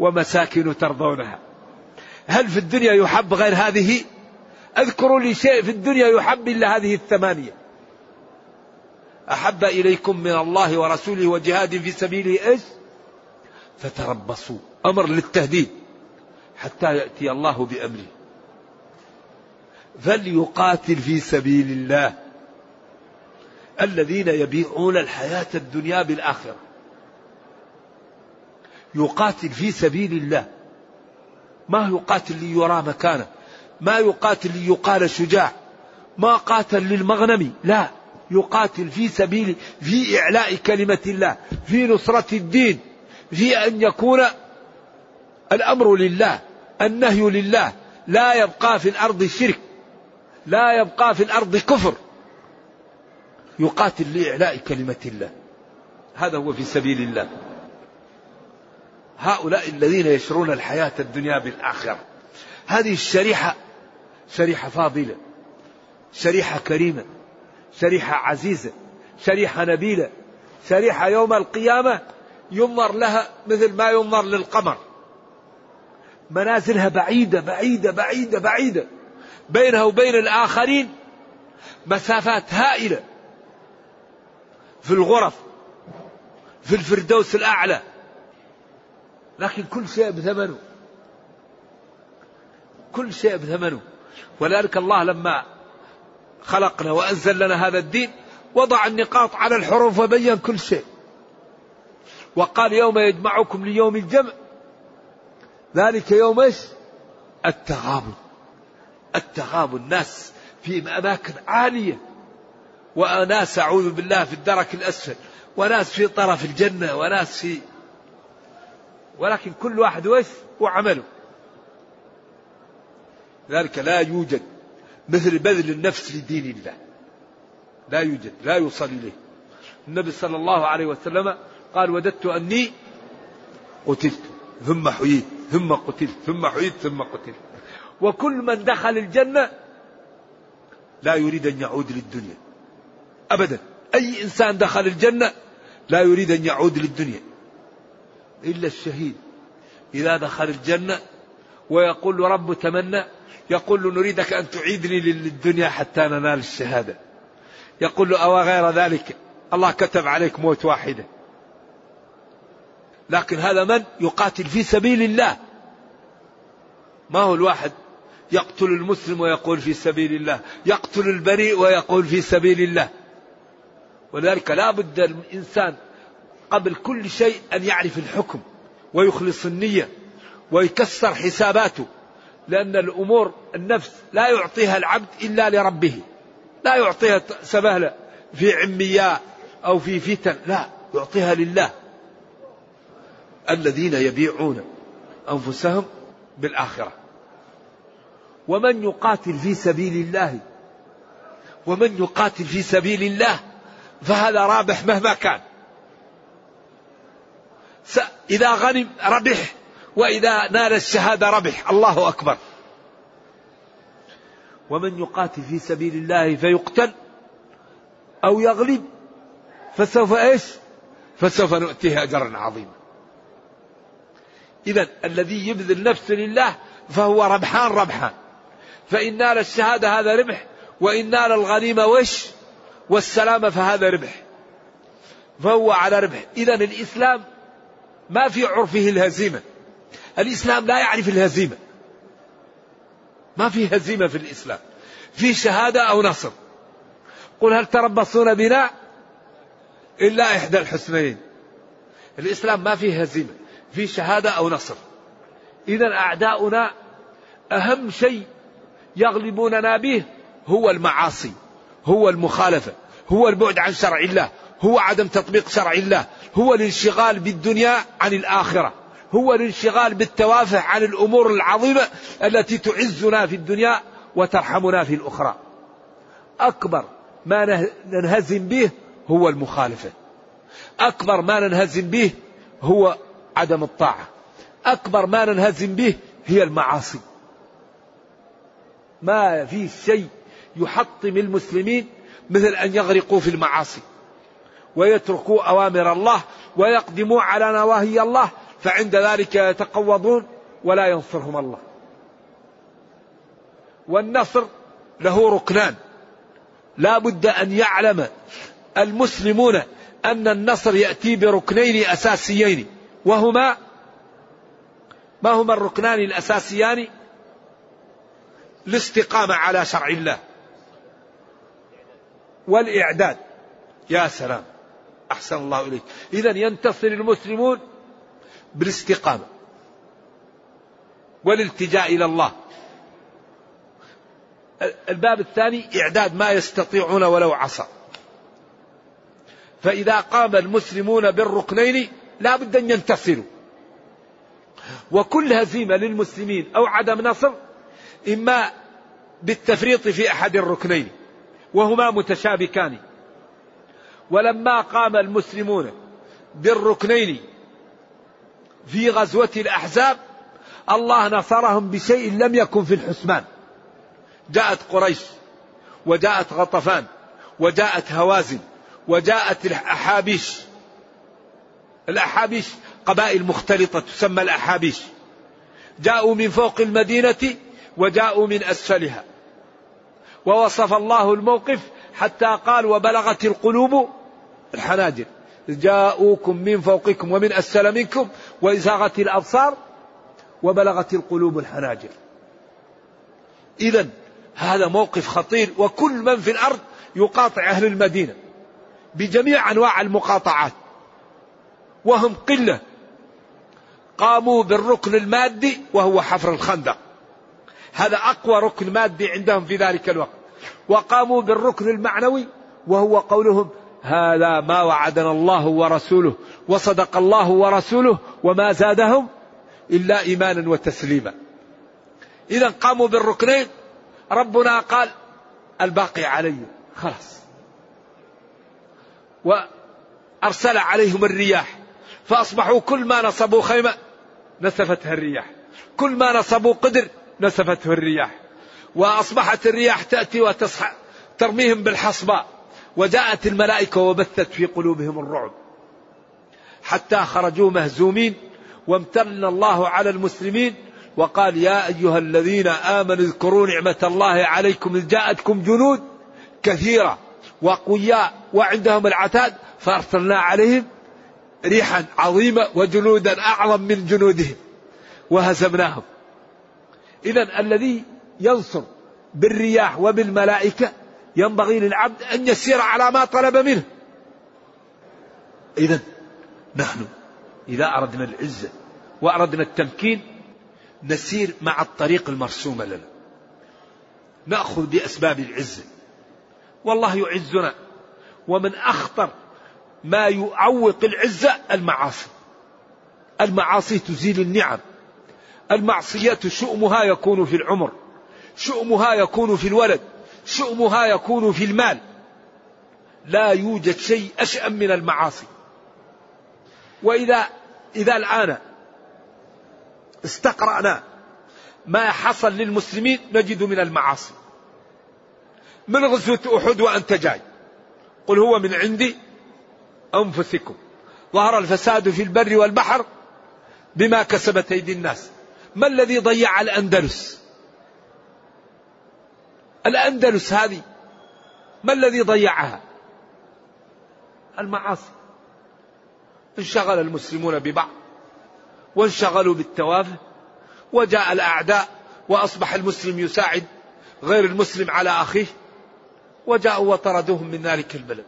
ومساكن 0.00 0.78
ترضونها. 0.78 1.38
هل 2.26 2.48
في 2.48 2.58
الدنيا 2.58 2.92
يحب 2.92 3.34
غير 3.34 3.54
هذه؟ 3.54 4.00
أذكروا 4.78 5.20
لي 5.20 5.34
شيء 5.34 5.62
في 5.62 5.70
الدنيا 5.70 6.06
يحب 6.06 6.48
إلا 6.48 6.76
هذه 6.76 6.94
الثمانية. 6.94 7.54
أحب 9.30 9.64
إليكم 9.64 10.20
من 10.20 10.32
الله 10.32 10.78
ورسوله 10.78 11.26
وجهاد 11.26 11.78
في 11.78 11.90
سبيله 11.90 12.48
إيش؟ 12.48 12.60
فتربصوا. 13.78 14.58
أمر 14.86 15.06
للتهديد 15.06 15.68
حتى 16.56 16.96
يأتي 16.96 17.30
الله 17.30 17.66
بأمره. 17.66 18.06
فليقاتل 20.00 20.96
في 20.96 21.20
سبيل 21.20 21.70
الله. 21.70 22.14
الذين 23.82 24.28
يبيعون 24.28 24.96
الحياة 24.96 25.46
الدنيا 25.54 26.02
بالآخرة. 26.02 26.56
يقاتل 28.94 29.48
في 29.48 29.70
سبيل 29.70 30.12
الله. 30.12 30.46
ما 31.68 31.88
يقاتل 31.88 32.36
ليرى 32.36 32.82
مكانه. 32.86 33.26
ما 33.80 33.98
يقاتل 33.98 34.50
ليقال 34.54 35.10
شجاع. 35.10 35.52
ما 36.18 36.36
قاتل 36.36 36.82
للمغنم 36.82 37.52
لا. 37.64 37.90
يقاتل 38.30 38.90
في 38.90 39.08
سبيل 39.08 39.56
في 39.80 40.20
إعلاء 40.20 40.54
كلمة 40.54 40.98
الله 41.06 41.36
في 41.66 41.86
نصرة 41.86 42.26
الدين 42.32 42.78
في 43.30 43.66
أن 43.66 43.82
يكون 43.82 44.20
الأمر 45.52 45.96
لله 45.96 46.40
النهي 46.80 47.20
لله. 47.20 47.72
لا 48.06 48.34
يبقى 48.34 48.80
في 48.80 48.88
الأرض 48.88 49.24
شرك. 49.24 49.58
لا 50.46 50.80
يبقى 50.80 51.14
في 51.14 51.22
الأرض 51.22 51.56
كفر. 51.56 51.94
يقاتل 53.62 54.18
لإعلاء 54.18 54.56
كلمة 54.56 54.96
الله. 55.06 55.30
هذا 56.14 56.38
هو 56.38 56.52
في 56.52 56.64
سبيل 56.64 57.00
الله. 57.02 57.28
هؤلاء 59.18 59.68
الذين 59.68 60.06
يشرون 60.06 60.50
الحياة 60.50 60.92
الدنيا 60.98 61.38
بالآخرة. 61.38 61.98
هذه 62.66 62.92
الشريحة 62.92 63.56
شريحة 64.36 64.68
فاضلة 64.68 65.16
شريحة 66.12 66.58
كريمة 66.58 67.04
شريحة 67.80 68.14
عزيزة 68.14 68.70
شريحة 69.24 69.64
نبيلة 69.64 70.10
شريحة 70.68 71.08
يوم 71.08 71.32
القيامة 71.32 72.00
ينظر 72.50 72.92
لها 72.92 73.28
مثل 73.46 73.72
ما 73.72 73.90
ينظر 73.90 74.22
للقمر. 74.22 74.78
منازلها 76.30 76.88
بعيدة 76.88 77.40
بعيدة 77.40 77.90
بعيدة 77.90 78.38
بعيدة. 78.38 78.86
بينها 79.48 79.82
وبين 79.82 80.14
الآخرين 80.14 80.94
مسافات 81.86 82.54
هائلة. 82.54 83.11
في 84.82 84.90
الغرف 84.90 85.34
في 86.62 86.74
الفردوس 86.74 87.34
الأعلى. 87.34 87.82
لكن 89.38 89.62
كل 89.62 89.88
شيء 89.88 90.10
بثمنه. 90.10 90.58
كل 92.92 93.12
شيء 93.12 93.36
بثمنه. 93.36 93.80
ولذلك 94.40 94.76
الله 94.76 95.04
لما 95.04 95.44
خلقنا 96.42 96.92
وأنزل 96.92 97.38
لنا 97.38 97.68
هذا 97.68 97.78
الدين 97.78 98.10
وضع 98.54 98.86
النقاط 98.86 99.34
على 99.34 99.56
الحروف 99.56 99.98
وبين 99.98 100.36
كل 100.36 100.58
شيء. 100.58 100.84
وقال 102.36 102.72
يوم 102.72 102.98
يجمعكم 102.98 103.64
ليوم 103.64 103.96
الجمع. 103.96 104.32
ذلك 105.76 106.10
يوم 106.10 106.40
إيش؟ 106.40 106.56
التغابن. 107.46 108.12
التغابن 109.16 109.76
الناس 109.76 110.32
في 110.62 110.98
أماكن 110.98 111.34
عالية. 111.46 112.11
وناس 112.96 113.58
أعوذ 113.58 113.90
بالله 113.90 114.24
في 114.24 114.32
الدرك 114.32 114.74
الأسفل 114.74 115.14
وناس 115.56 115.90
في 115.90 116.08
طرف 116.08 116.44
الجنة 116.44 116.96
وناس 116.96 117.38
في 117.38 117.58
ولكن 119.18 119.52
كل 119.62 119.80
واحد 119.80 120.06
ويش 120.06 120.26
وعمله. 120.60 121.02
ذلك 123.50 123.78
لا 123.78 124.00
يوجد 124.00 124.42
مثل 125.08 125.38
بذل 125.38 125.70
النفس 125.70 126.14
لدين 126.14 126.56
الله. 126.56 126.74
لا 127.88 128.00
يوجد 128.00 128.32
لا 128.44 128.54
يوصل 128.54 128.84
إليه. 128.84 129.12
النبي 129.88 130.10
صلى 130.10 130.36
الله 130.36 130.66
عليه 130.66 130.86
وسلم 130.86 131.38
قال 131.74 131.90
وددت 131.90 132.26
أني 132.26 132.72
قتلت 133.86 134.22
ثم 134.66 134.90
حييت 134.90 135.24
ثم 135.50 135.72
قتلت 135.72 136.16
ثم 136.26 136.46
حييت 136.46 136.72
ثم 136.72 137.02
قتلت. 137.02 137.34
وكل 138.00 138.32
من 138.32 138.64
دخل 138.64 138.98
الجنة 138.98 139.50
لا 141.02 141.14
يريد 141.14 141.46
أن 141.46 141.60
يعود 141.60 141.92
للدنيا. 141.92 142.41
أبدا. 143.34 143.58
أي 143.94 144.22
إنسان 144.22 144.58
دخل 144.58 144.86
الجنة 144.86 145.32
لا 145.88 146.00
يريد 146.00 146.30
أن 146.30 146.44
يعود 146.46 146.78
للدنيا. 146.78 147.20
إلا 148.44 148.66
الشهيد. 148.66 149.14
إذا 149.94 150.16
دخل 150.16 150.44
الجنة 150.44 150.98
ويقول 151.70 152.16
له 152.16 152.28
رب 152.28 152.54
تمنى 152.54 153.04
يقول 153.50 153.82
له 153.82 153.90
نريدك 153.90 154.32
أن 154.32 154.50
تعيدني 154.50 155.00
للدنيا 155.00 155.68
حتى 155.68 156.00
ننال 156.00 156.38
الشهادة. 156.38 156.98
يقول 157.80 158.08
له 158.08 158.18
أو 158.18 158.40
غير 158.40 158.70
ذلك. 158.70 159.16
الله 159.52 159.70
كتب 159.70 160.06
عليك 160.06 160.40
موت 160.40 160.64
واحدة. 160.64 161.04
لكن 163.10 163.38
هذا 163.38 163.64
من؟ 163.64 163.82
يقاتل 164.00 164.44
في 164.44 164.62
سبيل 164.62 165.02
الله. 165.02 165.36
ما 167.10 167.20
هو 167.20 167.34
الواحد؟ 167.34 167.72
يقتل 168.32 168.66
المسلم 168.66 169.20
ويقول 169.20 169.60
في 169.60 169.74
سبيل 169.74 170.14
الله. 170.14 170.40
يقتل 170.66 171.08
البريء 171.08 171.58
ويقول 171.58 172.04
في 172.04 172.20
سبيل 172.20 172.60
الله. 172.60 172.88
ولذلك 174.12 174.50
لا 174.50 174.70
بد 174.70 175.00
الإنسان 175.00 175.74
قبل 176.50 176.74
كل 176.74 177.10
شيء 177.10 177.36
أن 177.52 177.64
يعرف 177.64 177.98
الحكم 177.98 178.40
ويخلص 178.94 179.46
النية 179.46 179.88
ويكسر 180.52 181.14
حساباته 181.14 181.86
لأن 182.48 182.76
الأمور 182.76 183.34
النفس 183.54 183.92
لا 184.12 184.28
يعطيها 184.28 184.76
العبد 184.76 185.06
إلا 185.22 185.50
لربه 185.50 185.94
لا 186.64 186.76
يعطيها 186.76 187.22
سبهلة 187.42 187.94
في 188.34 188.52
عمياء 188.52 189.20
أو 189.64 189.78
في 189.78 190.00
فتن 190.00 190.36
لا 190.46 190.68
يعطيها 190.94 191.34
لله. 191.34 191.70
الذين 193.50 193.94
يبيعون 193.94 194.64
أنفسهم 195.30 195.84
بالآخرة. 196.38 196.92
ومن 198.48 198.82
يقاتل 198.82 199.38
في 199.38 199.54
سبيل 199.54 199.92
الله 199.92 200.38
ومن 201.66 201.96
يقاتل 201.98 202.44
في 202.44 202.62
سبيل 202.62 203.02
الله 203.02 203.40
فهذا 204.02 204.40
رابح 204.46 204.84
مهما 204.84 205.14
كان. 205.14 205.40
إذا 208.30 208.54
غنم 208.54 208.90
ربح 209.04 209.54
وإذا 209.96 210.48
نال 210.50 210.72
الشهادة 210.72 211.30
ربح. 211.30 211.70
الله 211.70 212.08
أكبر. 212.08 212.36
ومن 214.70 214.98
يقاتل 214.98 215.42
في 215.42 215.58
سبيل 215.58 215.94
الله 215.94 216.36
فيقتل 216.36 216.92
أو 218.24 218.40
يغلب 218.40 218.84
فسوف 219.76 220.12
إيش؟ 220.12 220.42
فسوف 221.16 221.54
نؤتيه 221.54 222.02
أجرا 222.02 222.38
عظيما. 222.38 222.72
إذا 224.66 224.86
الذي 225.04 225.48
يبذل 225.48 225.82
نفسه 225.82 226.14
لله 226.14 226.56
فهو 226.88 227.24
ربحان 227.24 227.72
ربحان. 227.72 228.12
فإن 228.90 229.16
نال 229.16 229.38
الشهادة 229.38 230.00
هذا 230.00 230.14
ربح 230.14 230.46
وإن 230.80 231.10
نال 231.10 231.32
الغنيمة 231.32 231.86
وش؟ 231.86 232.26
والسلامة 232.90 233.50
فهذا 233.50 233.90
ربح. 233.90 234.22
فهو 235.42 235.72
على 235.72 235.98
ربح. 235.98 236.24
إذا 236.36 236.54
الإسلام 236.54 237.24
ما 238.10 238.28
في 238.28 238.46
عرفه 238.46 238.88
الهزيمة. 238.88 239.40
الإسلام 240.18 240.66
لا 240.66 240.78
يعرف 240.78 241.08
الهزيمة. 241.08 241.56
ما 243.36 243.48
في 243.48 243.76
هزيمة 243.76 244.06
في 244.06 244.18
الإسلام. 244.18 244.58
في 245.12 245.34
شهادة 245.34 245.82
أو 245.82 246.02
نصر. 246.02 246.30
قل 247.40 247.52
هل 247.52 247.66
تربصون 247.66 248.34
بنا؟ 248.34 248.70
إلا 250.00 250.36
إحدى 250.36 250.58
الحسنين 250.58 251.16
الإسلام 252.18 252.64
ما 252.64 252.74
فيه 252.74 253.00
هزيمة. 253.00 253.34
في 253.72 253.86
شهادة 253.86 254.30
أو 254.30 254.48
نصر. 254.48 254.74
إذا 255.68 255.86
أعداؤنا 255.86 256.70
أهم 257.52 257.90
شيء 257.90 258.26
يغلبوننا 258.96 259.76
به 259.76 260.04
هو 260.46 260.70
المعاصي. 260.70 261.32
هو 261.84 262.08
المخالفة 262.08 262.72
هو 263.08 263.28
البعد 263.28 263.58
عن 263.58 263.72
شرع 263.72 263.98
الله 263.98 264.28
هو 264.60 264.78
عدم 264.78 265.08
تطبيق 265.08 265.48
شرع 265.48 265.72
الله 265.72 266.06
هو 266.34 266.54
الانشغال 266.54 267.18
بالدنيا 267.18 267.76
عن 268.00 268.12
الآخرة 268.12 268.72
هو 269.14 269.34
الانشغال 269.34 269.94
بالتوافه 269.94 270.60
عن 270.60 270.82
الأمور 270.82 271.30
العظيمة 271.32 271.80
التي 272.22 272.58
تعزنا 272.58 273.26
في 273.26 273.36
الدنيا 273.36 273.80
وترحمنا 274.16 274.84
في 274.84 274.94
الأخرى. 274.94 275.34
أكبر 276.40 276.84
ما 277.26 277.68
ننهزم 277.86 278.48
به 278.48 278.70
هو 279.08 279.28
المخالفة. 279.28 279.90
أكبر 280.80 281.22
ما 281.22 281.40
ننهزم 281.40 281.90
به 281.90 282.10
هو 282.62 282.96
عدم 283.36 283.62
الطاعة. 283.62 284.08
أكبر 284.66 285.06
ما 285.06 285.24
ننهزم 285.24 285.74
به 285.74 285.96
هي 286.26 286.42
المعاصي. 286.42 287.00
ما 289.02 289.44
في 289.44 289.68
شيء 289.84 290.08
يحطم 290.56 291.16
المسلمين 291.16 291.86
مثل 292.30 292.54
أن 292.54 292.74
يغرقوا 292.74 293.20
في 293.20 293.30
المعاصي 293.30 293.80
ويتركوا 294.76 295.42
أوامر 295.42 295.92
الله 295.92 296.22
ويقدموا 296.56 297.22
على 297.22 297.52
نواهي 297.52 298.00
الله 298.00 298.30
فعند 298.60 298.96
ذلك 298.96 299.34
يتقوضون 299.34 300.26
ولا 300.64 300.86
ينصرهم 300.86 301.36
الله. 301.36 301.58
والنصر 303.88 304.44
له 305.00 305.34
ركنان. 305.34 305.74
لا 306.78 306.98
بد 306.98 307.26
أن 307.26 307.52
يعلم 307.52 308.06
المسلمون 308.78 309.62
أن 310.04 310.28
النصر 310.28 310.74
يأتي 310.74 311.16
بركنين 311.16 311.84
أساسيين. 311.86 312.66
وهما 313.04 313.56
ما 315.22 315.30
هما 315.30 315.54
الركنان 315.54 315.98
الأساسيان؟ 316.00 316.86
الاستقامة 318.66 319.34
على 319.34 319.64
شرع 319.64 319.88
الله. 319.88 320.18
والإعداد. 322.52 323.16
يا 323.90 324.08
سلام. 324.08 324.44
أحسن 325.12 325.36
الله 325.36 325.60
إليك. 325.60 325.82
إذا 326.12 326.30
ينتصر 326.38 326.86
المسلمون 326.86 327.58
بالاستقامة 328.54 329.26
والالتجاء 331.24 331.94
إلى 331.94 332.04
الله. 332.04 332.32
الباب 334.88 335.20
الثاني 335.20 335.80
إعداد 335.80 336.16
ما 336.16 336.30
يستطيعون 336.30 337.02
ولو 337.02 337.32
عصى. 337.32 337.64
فإذا 339.62 340.00
قام 340.00 340.36
المسلمون 340.36 341.10
بالركنين 341.10 341.88
لا 342.20 342.36
بد 342.36 342.56
أن 342.56 342.70
ينتصروا. 342.70 343.24
وكل 344.90 345.32
هزيمة 345.32 345.76
للمسلمين 345.76 346.52
أو 346.56 346.66
عدم 346.66 347.00
نصر 347.00 347.32
إما 348.08 348.50
بالتفريط 349.22 349.88
في 349.88 350.10
أحد 350.12 350.36
الركنين. 350.36 350.88
وهما 351.54 351.90
متشابكان. 351.90 352.78
ولما 354.10 354.60
قام 354.60 354.96
المسلمون 354.96 355.70
بالركنين 356.34 357.20
في 358.66 358.90
غزوة 358.90 359.30
الأحزاب 359.36 359.96
الله 360.70 361.08
نصرهم 361.08 361.70
بشيء 361.70 362.12
لم 362.12 362.34
يكن 362.34 362.64
في 362.64 362.74
الحسبان. 362.74 363.24
جاءت 364.30 364.58
قريش 364.70 365.00
وجاءت 365.86 366.32
غطفان 366.32 366.84
وجاءت 367.40 367.92
هوازن 367.92 368.38
وجاءت 368.88 369.46
الأحابيش. 369.46 370.40
الأحابيش 371.88 372.46
قبائل 372.86 373.22
مختلطة 373.22 373.80
تسمى 373.80 374.22
الأحابيش. 374.22 374.80
جاءوا 375.80 376.14
من 376.14 376.28
فوق 376.30 376.60
المدينة 376.60 377.36
وجاءوا 377.76 378.26
من 378.26 378.44
أسفلها. 378.44 379.04
ووصف 380.26 380.72
الله 380.72 381.14
الموقف 381.14 381.60
حتى 381.94 382.38
قال 382.46 382.66
وبلغت 382.66 383.24
القلوب 383.24 383.88
الحناجر. 384.54 385.04
جاءوكم 385.48 386.36
من 386.36 386.60
فوقكم 386.60 387.12
ومن 387.12 387.32
أسفل 387.32 387.74
منكم 387.74 388.08
وإزاغت 388.42 388.98
الأبصار 388.98 389.56
وبلغت 390.42 390.94
القلوب 390.94 391.38
الحناجر. 391.38 391.88
إذا 393.60 393.88
هذا 394.34 394.68
موقف 394.68 395.08
خطير 395.08 395.50
وكل 395.58 395.92
من 395.92 396.16
في 396.16 396.30
الأرض 396.30 396.58
يقاطع 396.96 397.50
أهل 397.50 397.64
المدينة 397.64 398.14
بجميع 398.94 399.50
أنواع 399.50 399.80
المقاطعات. 399.80 400.52
وهم 401.84 402.14
قلة 402.14 402.60
قاموا 403.98 404.42
بالركن 404.42 404.94
المادي 404.94 405.60
وهو 405.74 406.02
حفر 406.02 406.32
الخندق. 406.32 406.76
هذا 407.72 407.96
أقوى 407.96 408.38
ركن 408.38 408.72
مادي 408.72 409.10
عندهم 409.10 409.44
في 409.44 409.56
ذلك 409.56 409.88
الوقت. 409.88 410.16
وقاموا 410.68 411.22
بالركن 411.22 411.68
المعنوي 411.68 412.26
وهو 412.66 412.98
قولهم 412.98 413.48
هذا 413.82 414.40
ما 414.40 414.62
وعدنا 414.62 415.10
الله 415.10 415.46
ورسوله 415.46 416.14
وصدق 416.48 416.96
الله 416.96 417.30
ورسوله 417.30 417.98
وما 418.24 418.52
زادهم 418.52 419.08
إلا 419.70 420.00
إيمانا 420.00 420.48
وتسليما. 420.48 421.14
إذا 422.30 422.48
قاموا 422.48 422.88
بالركنين 422.88 423.46
ربنا 424.12 424.60
قال 424.60 424.90
الباقي 425.60 426.04
علي. 426.04 426.36
خلاص. 426.76 427.22
وأرسل 429.24 430.58
عليهم 430.58 431.04
الرياح 431.04 431.58
فأصبحوا 432.04 432.60
كل 432.60 432.84
ما 432.84 433.02
نصبوا 433.02 433.42
خيمة 433.42 433.74
نسفتها 434.40 434.92
الرياح 434.92 435.30
كل 435.76 435.90
ما 435.90 436.18
نصبوا 436.18 436.52
قدر 436.52 436.88
نسفته 437.22 437.72
الرياح 437.72 438.10
وأصبحت 438.76 439.46
الرياح 439.46 439.82
تأتي 439.82 440.20
وتصحى 440.20 440.72
ترميهم 441.18 441.62
بالحصباء 441.62 442.26
وجاءت 442.76 443.26
الملائكة 443.26 443.80
وبثت 443.80 444.32
في 444.32 444.46
قلوبهم 444.46 444.98
الرعب. 444.98 445.32
حتى 446.62 446.96
خرجوا 446.96 447.50
مهزومين 447.50 448.14
وامتن 448.66 449.24
الله 449.24 449.68
على 449.68 449.90
المسلمين 449.90 450.54
وقال 450.96 451.36
يا 451.36 451.66
أيها 451.66 451.98
الذين 451.98 452.46
آمنوا 452.46 453.04
اذكروا 453.04 453.46
نعمة 453.46 453.76
الله 453.82 454.24
عليكم 454.24 454.76
إذ 454.76 454.88
جاءتكم 454.88 455.42
جنود 455.42 455.82
كثيرة 456.42 456.98
وقوياء 457.42 458.12
وعندهم 458.34 458.86
العتاد 458.86 459.34
فأرسلنا 459.58 460.18
عليهم 460.18 460.64
ريحا 461.46 461.84
عظيمة 461.98 462.48
وجنودا 462.54 463.20
أعظم 463.20 463.60
من 463.60 463.86
جنودهم 463.86 464.36
وهزمناهم. 465.10 465.82
إذا 467.06 467.40
الذي 467.40 467.84
ينصر 468.20 468.62
بالرياح 469.14 469.80
وبالملائكة 469.80 470.72
ينبغي 471.16 471.60
للعبد 471.60 472.02
أن 472.02 472.28
يسير 472.28 472.60
على 472.60 472.90
ما 472.90 473.04
طلب 473.04 473.36
منه. 473.36 473.62
إذا 475.58 475.80
نحن 476.56 476.86
إذا 477.48 477.66
أردنا 477.66 478.04
العزة 478.04 478.48
وأردنا 479.02 479.42
التمكين 479.42 480.00
نسير 480.82 481.34
مع 481.42 481.62
الطريق 481.62 482.08
المرسومة 482.08 482.64
لنا. 482.64 482.84
نأخذ 484.26 484.66
بأسباب 484.66 485.20
العزة. 485.20 485.62
والله 486.64 486.96
يعزنا 486.96 487.54
ومن 488.28 488.54
أخطر 488.54 489.10
ما 489.84 490.08
يعوق 490.08 490.84
العزة 490.84 491.34
المعاصي. 491.50 492.06
المعاصي 493.20 493.78
تزيل 493.78 494.20
النعم. 494.20 494.58
المعصية 495.52 496.18
شؤمها 496.28 496.84
يكون 496.84 497.24
في 497.24 497.36
العمر 497.36 497.72
شؤمها 498.36 498.94
يكون 498.94 499.36
في 499.36 499.48
الولد 499.48 499.80
شؤمها 500.26 500.86
يكون 500.86 501.32
في 501.32 501.44
المال. 501.44 501.78
لا 503.06 503.28
يوجد 503.28 503.76
شيء 503.76 504.10
أشأم 504.18 504.52
من 504.52 504.70
المعاصي. 504.70 505.26
وإذا 506.82 507.26
إذا 507.76 507.96
الآن 507.96 508.38
استقرأنا 510.04 510.82
ما 511.66 511.90
حصل 511.90 512.32
للمسلمين 512.32 512.98
نجد 513.12 513.42
من 513.42 513.60
المعاصي. 513.60 514.12
من 515.68 515.84
غزوة 515.84 516.36
أحد 516.36 516.60
وأنت 516.60 516.92
جاي. 516.92 517.20
قل 518.06 518.18
هو 518.18 518.38
من 518.38 518.54
عندي 518.54 518.96
أنفسكم. 519.94 520.54
ظهر 521.12 521.38
الفساد 521.38 521.90
في 521.90 522.02
البر 522.02 522.36
والبحر 522.36 522.84
بما 523.76 524.02
كسبت 524.02 524.52
أيدي 524.52 524.72
الناس. 524.72 525.10
ما 525.56 525.66
الذي 525.66 525.98
ضيع 525.98 526.40
الأندلس؟ 526.40 527.22
الأندلس 529.66 530.32
هذه 530.32 530.60
ما 531.64 531.72
الذي 531.72 532.00
ضيعها؟ 532.00 532.60
المعاصي. 534.38 534.90
انشغل 536.38 536.78
المسلمون 536.78 537.38
ببعض 537.38 537.68
وانشغلوا 538.76 539.34
بالتوافه 539.34 539.96
وجاء 540.72 541.12
الأعداء 541.12 541.68
وأصبح 542.08 542.54
المسلم 542.54 542.98
يساعد 542.98 543.44
غير 544.02 544.24
المسلم 544.24 544.70
على 544.70 544.90
أخيه 544.90 545.26
وجاءوا 546.26 546.72
وطردوهم 546.72 547.26
من 547.26 547.42
ذلك 547.42 547.74
البلد. 547.74 548.04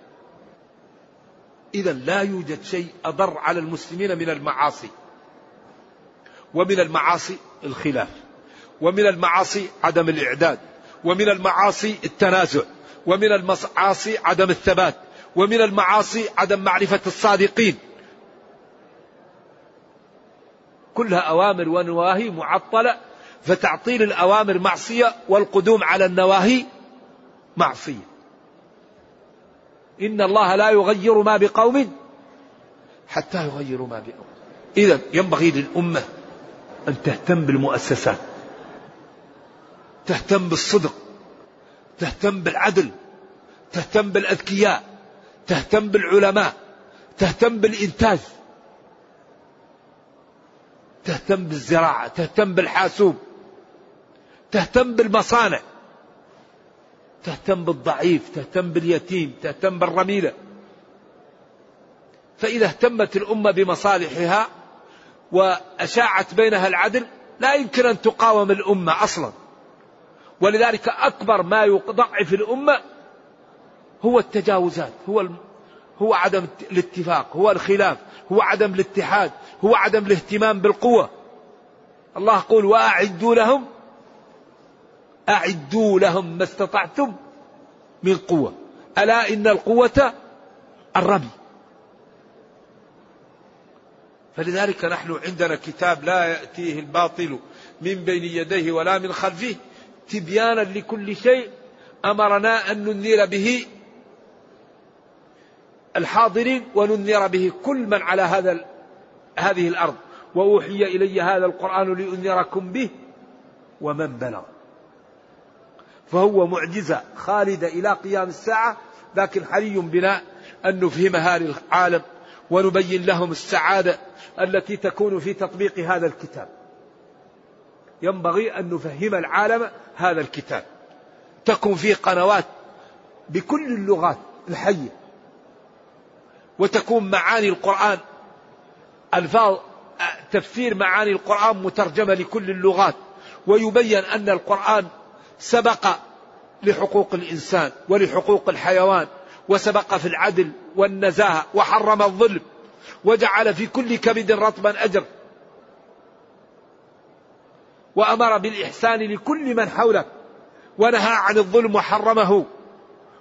إذا 1.75 1.93
لا 1.93 2.21
يوجد 2.21 2.63
شيء 2.63 2.87
أضر 3.05 3.39
على 3.39 3.59
المسلمين 3.61 4.19
من 4.19 4.31
المعاصي. 4.31 4.91
ومن 6.55 6.81
المعاصي 6.81 7.37
الخلاف 7.65 8.09
ومن 8.81 9.07
المعاصي 9.07 9.69
عدم 9.85 10.09
الإعداد 10.09 10.59
ومن 11.05 11.29
المعاصي 11.29 11.97
التنازع 12.05 12.63
ومن 13.07 13.33
المعاصي 13.33 14.19
عدم 14.25 14.51
الثبات 14.51 14.95
ومن 15.37 15.61
المعاصي 15.61 16.29
عدم 16.39 16.61
معرفة 16.61 17.01
الصادقين. 17.07 17.77
كلها 20.95 21.19
أوامر 21.19 21.69
ونواهي 21.69 22.31
معطلة 22.31 22.97
فتعطيل 23.43 24.03
الأوامر 24.03 24.59
معصية 24.59 25.15
والقدوم 25.29 25.85
على 25.85 26.05
النواهي 26.05 26.65
معصية. 27.57 28.07
إن 30.01 30.21
الله 30.21 30.55
لا 30.55 30.71
يغير 30.71 31.23
ما 31.23 31.37
بقوم 31.37 31.97
حتى 33.09 33.47
يغيروا 33.47 33.87
ما 33.87 33.99
بقوم. 33.99 34.27
إذا 34.77 34.99
ينبغي 35.13 35.51
للأمة 35.51 36.03
أن 36.89 37.03
تهتم 37.03 37.45
بالمؤسسات 37.47 38.19
تهتم 40.07 40.49
بالصدق 40.49 40.95
تهتم 41.99 42.41
بالعدل 42.41 42.91
تهتم 43.73 44.11
بالأذكياء 44.11 44.83
تهتم 45.47 45.89
بالعلماء 45.89 46.53
تهتم 47.19 47.59
بالإنتاج 47.59 48.19
تهتم 51.05 51.45
بالزراعة 51.45 52.09
تهتم 52.09 52.55
بالحاسوب 52.55 53.17
تهتم 54.53 54.95
بالمصانع 54.95 55.61
تهتم 57.25 57.65
بالضعيف 57.65 58.29
تهتم 58.35 58.73
باليتيم 58.73 59.35
تهتم 59.43 59.79
بالرميلة. 59.79 60.33
فإذا 62.39 62.67
اهتمت 62.67 63.17
الأمة 63.17 63.51
بمصالحها 63.51 64.49
وأشاعت 65.35 66.35
بينها 66.35 66.69
العدل 66.69 67.07
لا 67.41 67.55
يمكن 67.55 67.87
أن 67.87 68.01
تقاوم 68.01 68.51
الأمة 68.51 69.05
أصلا. 69.05 69.33
ولذلك 70.41 70.89
أكبر 70.89 71.43
ما 71.43 71.65
يضعف 71.65 72.33
الأمة 72.33 72.81
هو 74.03 74.19
التجاوزات 74.19 74.93
هو 75.09 75.29
هو 75.99 76.15
عدم 76.15 76.47
الاتفاق 76.71 77.37
هو 77.37 77.51
الخلاف 77.51 77.99
هو 78.33 78.43
عدم 78.43 78.75
الاتحاد 78.75 79.31
هو 79.65 79.75
عدم 79.75 80.07
الاهتمام 80.07 80.61
بالقوة. 80.61 81.11
الله 82.17 82.39
يقول 82.39 82.65
وأعدوا 82.65 83.35
لهم 83.35 83.65
أعدوا 85.29 86.01
لهم 86.01 86.39
ما 86.39 86.45
استطعتم 86.45 87.13
من 88.03 88.17
قوة. 88.17 88.53
ألا 88.99 89.29
إن 89.29 89.47
القوة 89.47 90.13
الرمي. 90.97 91.31
فلذلك 94.37 94.85
نحن 94.85 95.19
عندنا 95.27 95.55
كتاب 95.55 96.05
لا 96.05 96.25
يأتيه 96.25 96.81
الباطل 96.81 97.39
من 97.81 97.95
بين 97.95 98.25
يديه 98.25 98.73
ولا 98.73 98.99
من 98.99 99.13
خلفه 99.13 99.57
تبيانا 100.09 100.61
لكل 100.61 101.17
شيء 101.17 101.51
أمرنا 102.05 102.71
أن 102.71 102.85
ننذر 102.85 103.27
به 103.27 103.67
الحاضرين 105.97 106.65
وننذر 106.75 107.27
به 107.27 107.53
كل 107.63 107.87
من 107.87 108.03
على 108.03 108.23
هذا 108.23 108.65
هذه 109.39 109.69
الأرض. 109.69 109.95
وأوحي 110.35 110.85
إلي 110.85 111.23
هذا 111.23 111.47
القرآن 111.47 111.95
لأنذركم 111.95 112.73
به 112.73 112.89
ومن 113.81 114.07
بلغ. 114.19 114.43
فهو 116.13 116.47
معجزة 116.47 117.03
خالدة 117.17 117.69
إلى 117.69 117.93
قيام 117.93 118.29
الساعة 118.29 118.77
لكن 119.17 119.45
حري 119.45 119.79
بنا 119.79 120.23
أن 120.65 120.81
نفهمها 120.85 121.39
للعالم 121.39 122.03
ونبين 122.51 123.07
لهم 123.07 123.31
السعادة 123.31 123.99
التي 124.41 124.77
تكون 124.77 125.19
في 125.19 125.35
تطبيق 125.35 125.79
هذا 125.79 126.07
الكتاب. 126.07 126.49
ينبغي 128.03 128.59
أن 128.59 128.71
نفهم 128.75 129.15
العالم 129.15 129.71
هذا 129.97 130.21
الكتاب. 130.21 130.65
تكون 131.45 131.75
فيه 131.75 131.95
قنوات 131.95 132.45
بكل 133.29 133.65
اللغات 133.65 134.19
الحية. 134.49 134.89
وتكون 136.59 137.11
معاني 137.11 137.49
القرآن. 137.49 137.99
ألفاظ 139.15 139.59
تفسير 140.31 140.75
معاني 140.75 141.11
القرآن 141.11 141.63
مترجمة 141.63 142.15
لكل 142.15 142.51
اللغات. 142.51 142.95
ويبين 143.47 144.05
أن 144.05 144.29
القرآن 144.29 144.87
سبق 145.39 145.87
لحقوق 146.63 147.15
الإنسان 147.15 147.73
ولحقوق 147.89 148.49
الحيوان. 148.49 149.07
وسبق 149.49 149.95
في 149.95 150.09
العدل 150.09 150.51
والنزاهة 150.77 151.47
وحرم 151.55 152.03
الظلم 152.03 152.41
وجعل 153.05 153.55
في 153.55 153.67
كل 153.67 153.97
كبد 153.97 154.33
رطبا 154.33 154.85
أجر. 154.85 155.05
وأمر 157.97 158.39
بالإحسان 158.39 159.01
لكل 159.13 159.55
من 159.55 159.69
حولك 159.69 160.07
ونهى 160.79 161.13
عن 161.13 161.39
الظلم 161.39 161.75
وحرمه. 161.75 162.45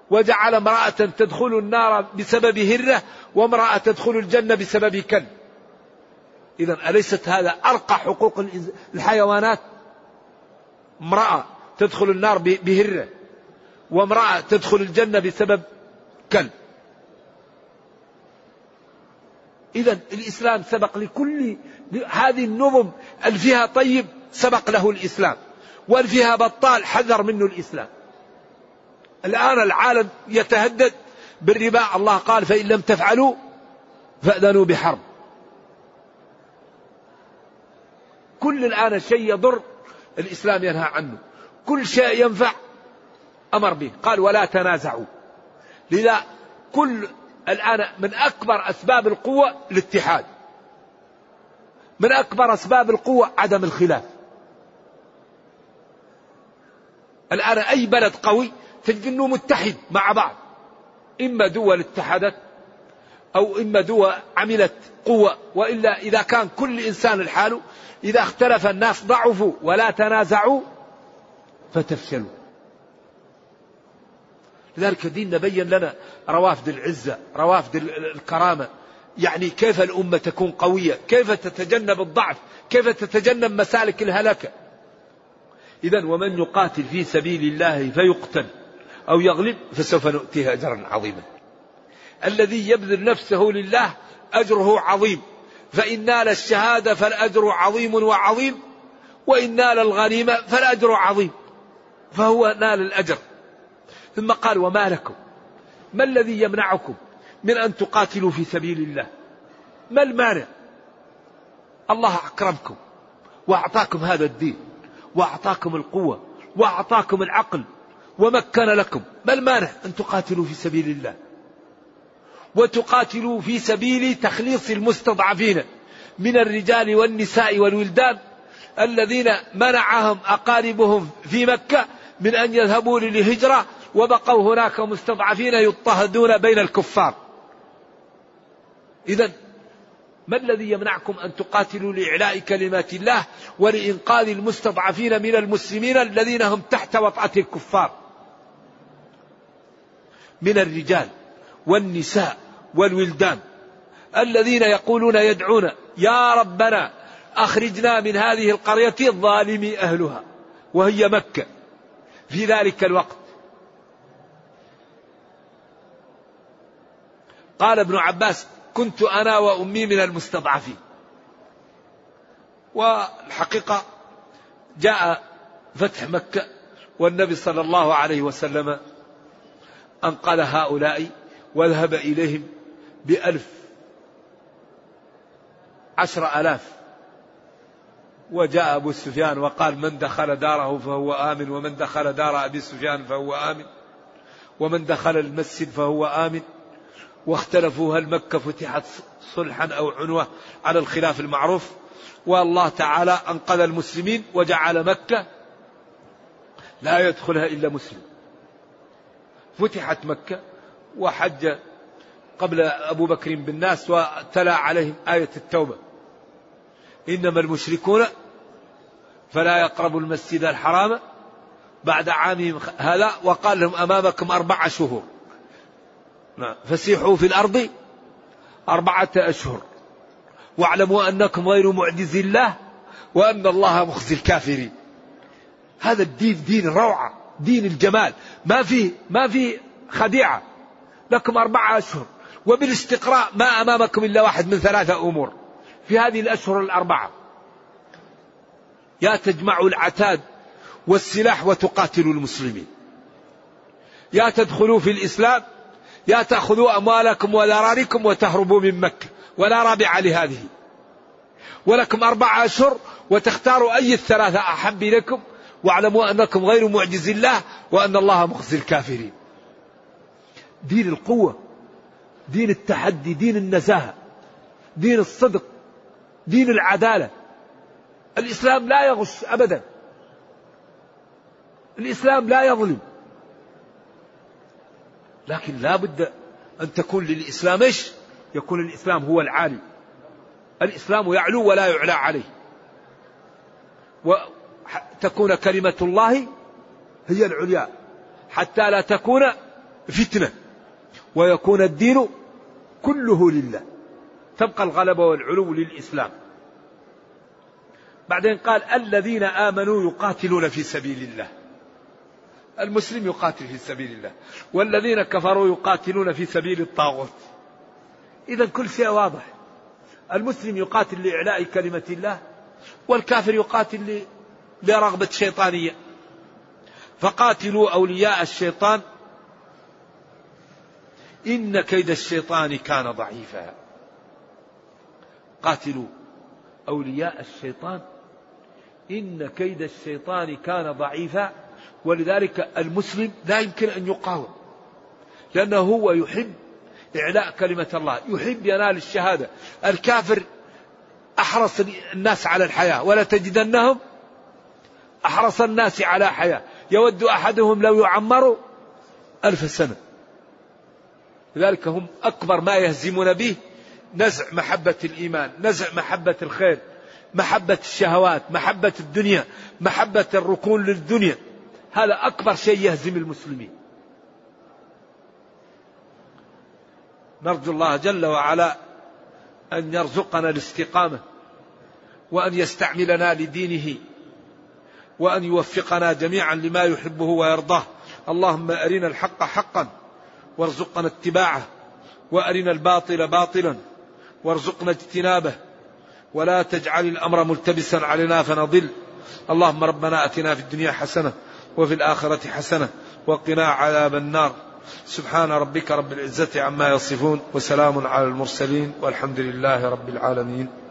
وجعل 0.10 0.56
امرأة 0.56 0.90
تدخل 0.90 1.58
النار 1.58 2.06
بسبب 2.20 2.60
هرة 2.60 3.04
وامرأة 3.36 3.78
تدخل 3.78 4.12
الجنة 4.12 4.56
بسبب 4.56 4.96
كلب. 4.98 5.28
إذا 6.60 6.90
أليست 6.90 7.30
هذا 7.30 7.50
أرقى 7.66 7.96
حقوق 7.96 8.46
الحيوانات؟ 8.96 9.60
امرأة 11.02 11.46
تدخل 11.78 12.10
النار 12.10 12.38
بهرة 12.38 13.08
وامرأة 13.92 14.40
تدخل 14.40 14.78
الجنة 14.78 15.20
بسبب 15.20 15.62
كلب 16.34 16.50
إذا 19.76 20.00
الإسلام 20.14 20.64
سبق 20.64 20.98
لكل 20.98 21.58
هذه 22.08 22.46
النظم 22.46 22.90
اللي 23.26 23.40
فيها 23.40 23.66
طيب 23.66 24.06
سبق 24.32 24.70
له 24.70 24.90
الإسلام 24.90 25.36
واللي 25.88 26.08
فيها 26.08 26.36
بطال 26.36 26.86
حذر 26.86 27.24
منه 27.24 27.46
الإسلام. 27.46 27.88
الآن 29.26 29.62
العالم 29.62 30.10
يتهدد 30.28 30.94
بالربا 31.42 31.96
الله 31.96 32.18
قال 32.18 32.46
فإن 32.46 32.68
لم 32.68 32.82
تفعلوا 32.82 33.36
فأذنوا 34.24 34.66
بحرب. 34.66 35.00
كل 38.40 38.66
الآن 38.66 39.00
شيء 39.00 39.30
يضر 39.30 39.62
الإسلام 40.20 40.64
ينهى 40.64 40.90
عنه 40.94 41.18
كل 41.66 41.88
شيء 41.88 42.26
ينفع 42.26 42.52
أمر 43.54 43.74
به. 43.74 43.92
قال 44.04 44.20
ولا 44.20 44.46
تنازعوا. 44.46 45.06
لذا 45.92 46.24
كل 46.74 47.08
الآن 47.50 47.80
من 48.00 48.14
أكبر 48.14 48.70
أسباب 48.70 49.08
القوة 49.08 49.56
الاتحاد. 49.72 50.26
من 52.00 52.12
أكبر 52.12 52.54
أسباب 52.54 52.90
القوة 52.90 53.32
عدم 53.38 53.64
الخلاف. 53.64 54.04
الآن 57.32 57.58
أي 57.58 57.86
بلد 57.86 58.16
قوي 58.16 58.52
تجد 58.84 59.08
أنه 59.08 59.28
متحد 59.28 59.76
مع 59.92 60.12
بعض. 60.12 60.36
إما 61.22 61.48
دول 61.48 61.80
اتحدت 61.80 62.36
أو 63.36 63.58
إما 63.58 63.82
دول 63.82 64.14
عملت 64.38 64.74
قوة. 65.06 65.38
وإلا 65.56 65.98
إذا 65.98 66.22
كان 66.22 66.50
كل 66.58 66.80
إنسان 66.80 67.22
لحاله 67.22 67.62
إذا 68.04 68.20
اختلف 68.20 68.68
الناس 68.68 69.06
ضعفوا 69.06 69.54
ولا 69.62 69.92
تنازعوا 69.92 70.62
فتفشلوا. 71.74 72.43
لذلك 74.78 75.08
ديننا 75.08 75.38
بين 75.38 75.70
لنا 75.70 75.94
روافد 76.30 76.68
العزة 76.68 77.18
روافد 77.36 77.76
الكرامة. 78.16 78.70
يعني 79.18 79.50
كيف 79.50 79.82
الأمة 79.82 80.18
تكون 80.18 80.52
قوية؟ 80.52 81.00
كيف 81.08 81.32
تتجنب 81.32 82.02
الضعف؟ 82.02 82.38
كيف 82.70 82.88
تتجنب 82.90 83.62
مسالك 83.62 84.04
الهلكة؟ 84.04 84.50
إذا 85.84 86.06
ومن 86.06 86.38
يقاتل 86.38 86.84
في 86.84 87.04
سبيل 87.04 87.42
الله 87.42 87.90
فيقتل 87.90 88.46
أو 89.10 89.20
يغلب 89.20 89.58
فسوف 89.74 90.08
نؤتيه 90.08 90.54
أجرا 90.54 90.88
عظيما. 90.92 91.22
الذي 92.26 92.70
يبذل 92.70 93.04
نفسه 93.04 93.42
لله 93.42 93.94
أجره 94.34 94.80
عظيم. 94.80 95.22
فإن 95.74 96.06
نال 96.06 96.30
الشهادة 96.30 96.96
فالأجر 96.96 97.50
عظيم 97.50 97.94
وعظيم 97.94 98.60
وإن 99.28 99.56
نال 99.56 99.80
الغنيمة 99.80 100.36
فالأجر 100.48 100.92
عظيم. 100.92 101.32
فهو 102.12 102.56
نال 102.60 102.82
الأجر. 102.82 103.18
ثم 104.16 104.32
قال 104.32 104.58
وما 104.58 104.90
لكم؟ 104.90 105.14
ما 105.94 106.04
الذي 106.04 106.42
يمنعكم 106.42 106.94
من 107.44 107.58
أن 107.58 107.76
تقاتلوا 107.76 108.32
في 108.32 108.44
سبيل 108.44 108.78
الله؟ 108.78 109.08
ما 109.92 110.04
المانع؟ 110.04 110.46
الله 111.90 112.16
أكرمكم 112.16 112.76
وأعطاكم 113.48 114.00
هذا 114.00 114.26
الدين 114.26 114.56
وأعطاكم 115.16 115.76
القوة 115.76 116.24
وأعطاكم 116.56 117.22
العقل 117.22 117.64
ومكن 118.20 118.66
لكم. 118.66 119.02
ما 119.26 119.34
المانع 119.34 119.70
أن 119.86 119.96
تقاتلوا 119.96 120.46
في 120.46 120.54
سبيل 120.54 120.90
الله؟ 120.90 121.16
وتقاتلوا 122.56 123.42
في 123.42 123.60
سبيل 123.60 124.16
تخليص 124.16 124.70
المستضعفين 124.70 125.64
من 126.20 126.38
الرجال 126.38 126.96
والنساء 126.96 127.60
والولدان 127.60 128.18
الذين 128.80 129.32
منعهم 129.56 130.18
أقاربهم 130.26 131.10
في 131.30 131.46
مكة 131.46 131.86
من 132.22 132.36
أن 132.36 132.54
يذهبوا 132.54 133.00
للهجرة 133.00 133.66
وبقوا 133.96 134.54
هناك 134.54 134.80
مستضعفين 134.80 135.54
يضطهدون 135.54 136.38
بين 136.38 136.60
الكفار. 136.60 137.16
إذا 139.10 139.32
ما 140.28 140.38
الذي 140.38 140.72
يمنعكم 140.72 141.20
أن 141.20 141.36
تقاتلوا 141.36 141.94
لإعلاء 141.94 142.40
كلمات 142.40 142.94
الله 142.94 143.26
ولإنقاذ 143.60 144.30
المستضعفين 144.30 145.22
من 145.22 145.36
المسلمين 145.36 145.98
الذين 145.98 146.42
هم 146.42 146.62
تحت 146.70 146.96
وطأة 146.96 147.32
الكفار؟ 147.38 147.92
من 150.42 150.58
الرجال 150.58 151.08
والنساء 151.68 152.38
والولدان 152.76 153.40
الذين 154.18 154.64
يقولون 154.64 155.16
يدعون 155.16 155.72
يا 155.98 156.34
ربنا 156.34 156.92
أخرجنا 157.36 158.00
من 158.00 158.18
هذه 158.18 158.52
القرية 158.52 158.96
الظالم 159.02 159.74
أهلها 159.78 160.24
وهي 160.74 161.08
مكة. 161.08 161.46
في 162.30 162.46
ذلك 162.46 162.84
الوقت 162.84 163.23
قال 167.64 167.80
ابن 167.80 167.96
عباس 167.96 168.48
كنت 168.74 169.02
أنا 169.02 169.38
وأمي 169.38 169.86
من 169.86 170.00
المستضعفين. 170.00 170.76
والحقيقة 172.76 173.84
جاء 174.78 175.24
فتح 175.76 176.10
مكة 176.10 176.46
والنبي 177.00 177.36
صلى 177.36 177.62
الله 177.62 177.94
عليه 177.94 178.22
وسلم 178.22 178.80
أنقذ 180.04 180.40
هؤلاء 180.40 181.10
وذهب 181.56 181.94
إليهم 181.94 182.48
بألف 183.06 183.48
عشر 185.98 186.40
ألاف. 186.40 186.72
وجاء 188.32 188.76
أبو 188.76 188.92
سفيان 188.92 189.38
وقال 189.38 189.78
من 189.78 189.98
دخل 189.98 190.36
داره 190.36 190.78
فهو 190.78 191.14
آمن 191.14 191.50
ومن 191.50 191.76
دخل 191.76 192.14
دار 192.14 192.46
أبي 192.46 192.60
سفيان 192.60 193.06
فهو 193.06 193.36
آمن 193.36 193.66
ومن 194.60 194.86
دخل 194.86 195.18
المسجد 195.18 195.70
فهو 195.70 196.06
آمن. 196.06 196.42
واختلفوا 197.28 197.98
هل 197.98 198.10
مكة 198.10 198.40
فتحت 198.40 198.84
صلحا 199.36 199.68
أو 199.68 199.90
عنوة 199.90 200.28
على 200.66 200.80
الخلاف 200.80 201.20
المعروف. 201.20 201.72
والله 202.28 202.70
تعالى 202.70 203.20
أنقذ 203.30 203.60
المسلمين 203.60 204.24
وجعل 204.34 204.84
مكة 204.84 205.26
لا 206.82 207.08
يدخلها 207.08 207.46
إلا 207.46 207.70
مسلم. 207.70 208.02
فتحت 209.60 210.06
مكة 210.06 210.40
وحج 210.98 211.58
قبل 212.40 212.62
أبو 212.62 213.06
بكر 213.06 213.36
بالناس 213.36 213.90
وتلا 213.90 214.56
عليهم 214.56 214.96
آية 215.08 215.30
التوبة. 215.38 215.76
إنما 217.10 217.40
المشركون 217.40 218.06
فلا 219.32 219.58
يقربوا 219.58 220.00
المسجد 220.00 220.44
الحرام. 220.44 221.00
بعد 221.84 222.10
عامهم 222.10 222.60
هذا 222.78 223.12
وقال 223.24 223.60
لهم 223.60 223.76
أمامكم 223.76 224.32
أربع 224.32 224.68
شهور. 224.68 225.04
فسيحوا 226.66 227.16
في 227.16 227.26
الأرض 227.26 227.70
أربعة 228.70 229.10
أشهر. 229.16 229.62
واعلموا 230.58 231.10
أنكم 231.10 231.50
غير 231.50 231.72
معجز 231.72 232.16
الله 232.16 232.54
وأن 233.16 233.48
الله 233.48 233.86
مخزي 233.86 234.16
الكافرين. 234.16 234.72
هذا 235.80 236.04
الدين 236.04 236.44
دين 236.48 236.68
الروعة 236.68 237.14
دين 237.40 237.66
الجمال. 237.66 238.14
ما 238.46 238.64
في 238.64 238.92
ما 239.10 239.28
في 239.28 239.60
خديعة. 239.90 240.42
لكم 241.12 241.38
أربعة 241.38 241.78
أشهر. 241.78 242.06
وبالاستقراء 242.46 243.30
ما 243.36 243.46
أمامكم 243.46 244.04
إلا 244.04 244.22
واحد 244.22 244.48
من 244.48 244.60
ثلاثة 244.60 245.10
أمور. 245.10 245.34
في 245.88 246.00
هذه 246.00 246.20
الأشهر 246.20 246.60
الأربعة. 246.60 247.12
يا 249.02 249.16
تجمعوا 249.16 249.70
العتاد 249.70 250.22
والسلاح 250.88 251.46
وتقاتلوا 251.48 252.14
المسلمين. 252.14 252.68
يا 254.14 254.30
تدخلوا 254.30 254.80
في 254.80 254.92
الإسلام 254.92 255.44
يا 256.08 256.24
تأخذوا 256.24 256.78
أموالكم 256.78 257.36
وذراريكم 257.36 258.06
وتهربوا 258.06 258.62
من 258.62 258.80
مكة. 258.80 259.08
ولا 259.38 259.64
رابع 259.64 260.00
لهذه. 260.00 260.38
ولكم 261.66 262.04
أربعة 262.04 262.46
أشهر 262.46 262.78
وتختاروا 263.10 263.76
أي 263.76 263.94
الثلاثة 263.94 264.40
أحب 264.40 264.84
إليكم. 264.84 265.20
واعلموا 265.64 266.12
أنكم 266.12 266.46
غير 266.46 266.68
معجز 266.68 267.10
الله 267.10 267.42
وأن 267.72 267.96
الله 267.96 268.26
مخزي 268.26 268.58
الكافرين. 268.58 269.12
دين 270.64 270.88
القوة 270.88 271.40
دين 272.30 272.50
التحدي 272.50 273.14
دين 273.14 273.38
النزاهة 273.38 273.94
دين 274.78 275.00
الصدق 275.00 275.44
دين 276.28 276.50
العدالة. 276.50 277.10
الإسلام 278.18 278.68
لا 278.68 278.88
يغش 278.88 279.24
أبدا. 279.26 279.62
الإسلام 281.80 282.30
لا 282.30 282.44
يظلم. 282.44 282.80
لكن 285.28 285.58
لا 285.58 285.76
بد 285.76 286.12
أن 286.62 286.74
تكون 286.74 287.06
للإسلام 287.06 287.64
إيش؟ 287.64 287.92
يكون 288.36 288.60
الإسلام 288.60 289.06
هو 289.06 289.22
العالي 289.22 289.60
الإسلام 290.62 291.14
يعلو 291.14 291.46
ولا 291.46 291.68
يعلى 291.68 291.92
عليه. 291.92 292.24
وتكون 294.06 295.36
كلمة 295.36 295.76
الله 295.82 296.28
هي 297.08 297.26
العليا. 297.26 297.68
حتى 298.30 298.70
لا 298.72 298.82
تكون 298.82 299.22
فتنة. 299.88 300.32
ويكون 301.16 301.62
الدين 301.62 302.08
كله 302.82 303.32
لله. 303.32 303.62
تبقى 304.38 304.64
الغلبة 304.64 305.06
والعلو 305.06 305.54
للإسلام. 305.54 306.10
بعدين 308.10 308.38
قال 308.38 308.64
الذين 308.64 309.24
آمنوا 309.24 309.92
يقاتلون 309.92 310.50
في 310.50 310.64
سبيل 310.64 311.04
الله. 311.04 311.28
المسلم 312.60 313.06
يقاتل 313.06 313.48
في 313.48 313.58
سبيل 313.58 313.92
الله 313.92 314.12
والذين 314.54 315.04
كفروا 315.04 315.48
يقاتلون 315.48 316.14
في 316.14 316.26
سبيل 316.26 316.62
الطاغوت. 316.62 317.14
إذا 318.30 318.46
كل 318.46 318.70
شيء 318.70 318.88
واضح. 318.88 319.26
المسلم 320.14 320.58
يقاتل 320.58 321.08
لإعلاء 321.08 321.44
كلمة 321.44 321.84
الله 321.90 322.20
والكافر 322.88 323.34
يقاتل 323.34 324.02
لرغبة 324.64 325.06
شيطانية 325.06 325.76
فقاتلوا 327.00 327.74
أولياء 327.74 328.22
الشيطان. 328.22 328.82
إن 331.28 331.62
كيد 331.62 331.90
الشيطان 331.90 332.58
كان 332.58 332.92
ضعيفا. 332.92 333.54
قاتلوا 335.44 335.88
أولياء 336.68 337.20
الشيطان. 337.20 337.82
إن 338.92 339.28
كيد 339.28 339.62
الشيطان 339.62 340.36
كان 340.36 340.72
ضعيفا. 340.72 341.34
ولذلك 341.86 342.50
المسلم 342.58 343.12
لا 343.26 343.40
يمكن 343.40 343.70
أن 343.70 343.88
يقاوم 343.88 344.28
لأنه 345.36 345.58
هو 345.58 345.92
يحب 345.92 346.34
إعلاء 346.96 347.32
كلمة 347.40 347.68
الله 347.74 348.00
يحب 348.08 348.46
ينال 348.46 348.78
الشهادة. 348.78 349.30
الكافر 349.66 350.24
أحرص 351.20 351.60
الناس 351.94 352.28
على 352.28 352.46
الحياة 352.46 352.84
ولا 352.84 353.04
تجدنهم 353.04 353.80
أحرص 355.06 355.42
الناس 355.42 355.82
على 355.82 356.08
حياة. 356.08 356.42
يود 356.72 357.04
أحدهم 357.04 357.62
لو 357.62 357.84
يعمر 357.84 358.38
ألف 359.26 359.52
سنة. 359.52 359.76
لذلك 361.36 361.68
هم 361.68 361.88
أكبر 362.04 362.42
ما 362.42 362.56
يهزمون 362.56 363.14
به 363.14 363.36
نزع 363.96 364.26
محبة 364.32 364.76
الإيمان 364.84 365.32
نزع 365.42 365.74
محبة 365.74 366.16
الخير 366.22 366.60
محبة 367.14 367.58
الشهوات 367.62 368.22
محبة 368.32 368.74
الدنيا 368.80 369.26
محبة 369.62 370.06
الركون 370.14 370.64
للدنيا. 370.64 371.16
هذا 371.74 372.00
أكبر 372.02 372.36
شيء 372.36 372.60
يهزم 372.60 372.98
المسلمين. 372.98 373.50
نرجو 377.22 377.52
الله 377.52 377.78
جل 377.78 378.06
وعلا 378.06 378.58
أن 379.54 379.74
يرزقنا 379.74 380.30
الاستقامة 380.30 381.00
وأن 382.12 382.34
يستعملنا 382.34 383.14
لدينه 383.14 383.76
وأن 385.00 385.24
يوفقنا 385.24 385.94
جميعا 385.94 386.36
لما 386.36 386.64
يحبه 386.64 387.06
ويرضاه. 387.06 387.64
اللهم 388.10 388.52
أرنا 388.52 388.88
الحق 388.88 389.24
حقا 389.24 389.68
وارزقنا 390.38 390.88
اتباعه 390.88 391.48
وأرنا 392.12 392.52
الباطل 392.52 393.08
باطلا 393.08 393.56
وارزقنا 394.24 394.72
اجتنابه. 394.72 395.34
ولا 396.14 396.42
تجعل 396.42 396.86
الأمر 396.86 397.24
ملتبسا 397.24 397.78
علينا 397.78 398.24
فنضل. 398.24 398.70
اللهم 399.30 399.64
ربنا 399.64 400.06
أتنا 400.06 400.36
في 400.36 400.42
الدنيا 400.42 400.72
حسنة 400.72 401.14
وفي 401.58 401.74
الآخرة 401.74 402.28
حسنة 402.28 402.70
وقنا 403.08 403.48
عذاب 403.48 403.96
النار. 403.96 404.32
سبحان 404.86 405.32
ربك 405.32 405.72
رب 405.72 405.94
العزة 405.94 406.42
عما 406.42 406.70
يصفون 406.70 407.20
وسلام 407.34 407.88
على 407.88 408.06
المرسلين 408.06 408.74
والحمد 408.82 409.20
لله 409.20 409.70
رب 409.70 409.90
العالمين. 409.90 410.63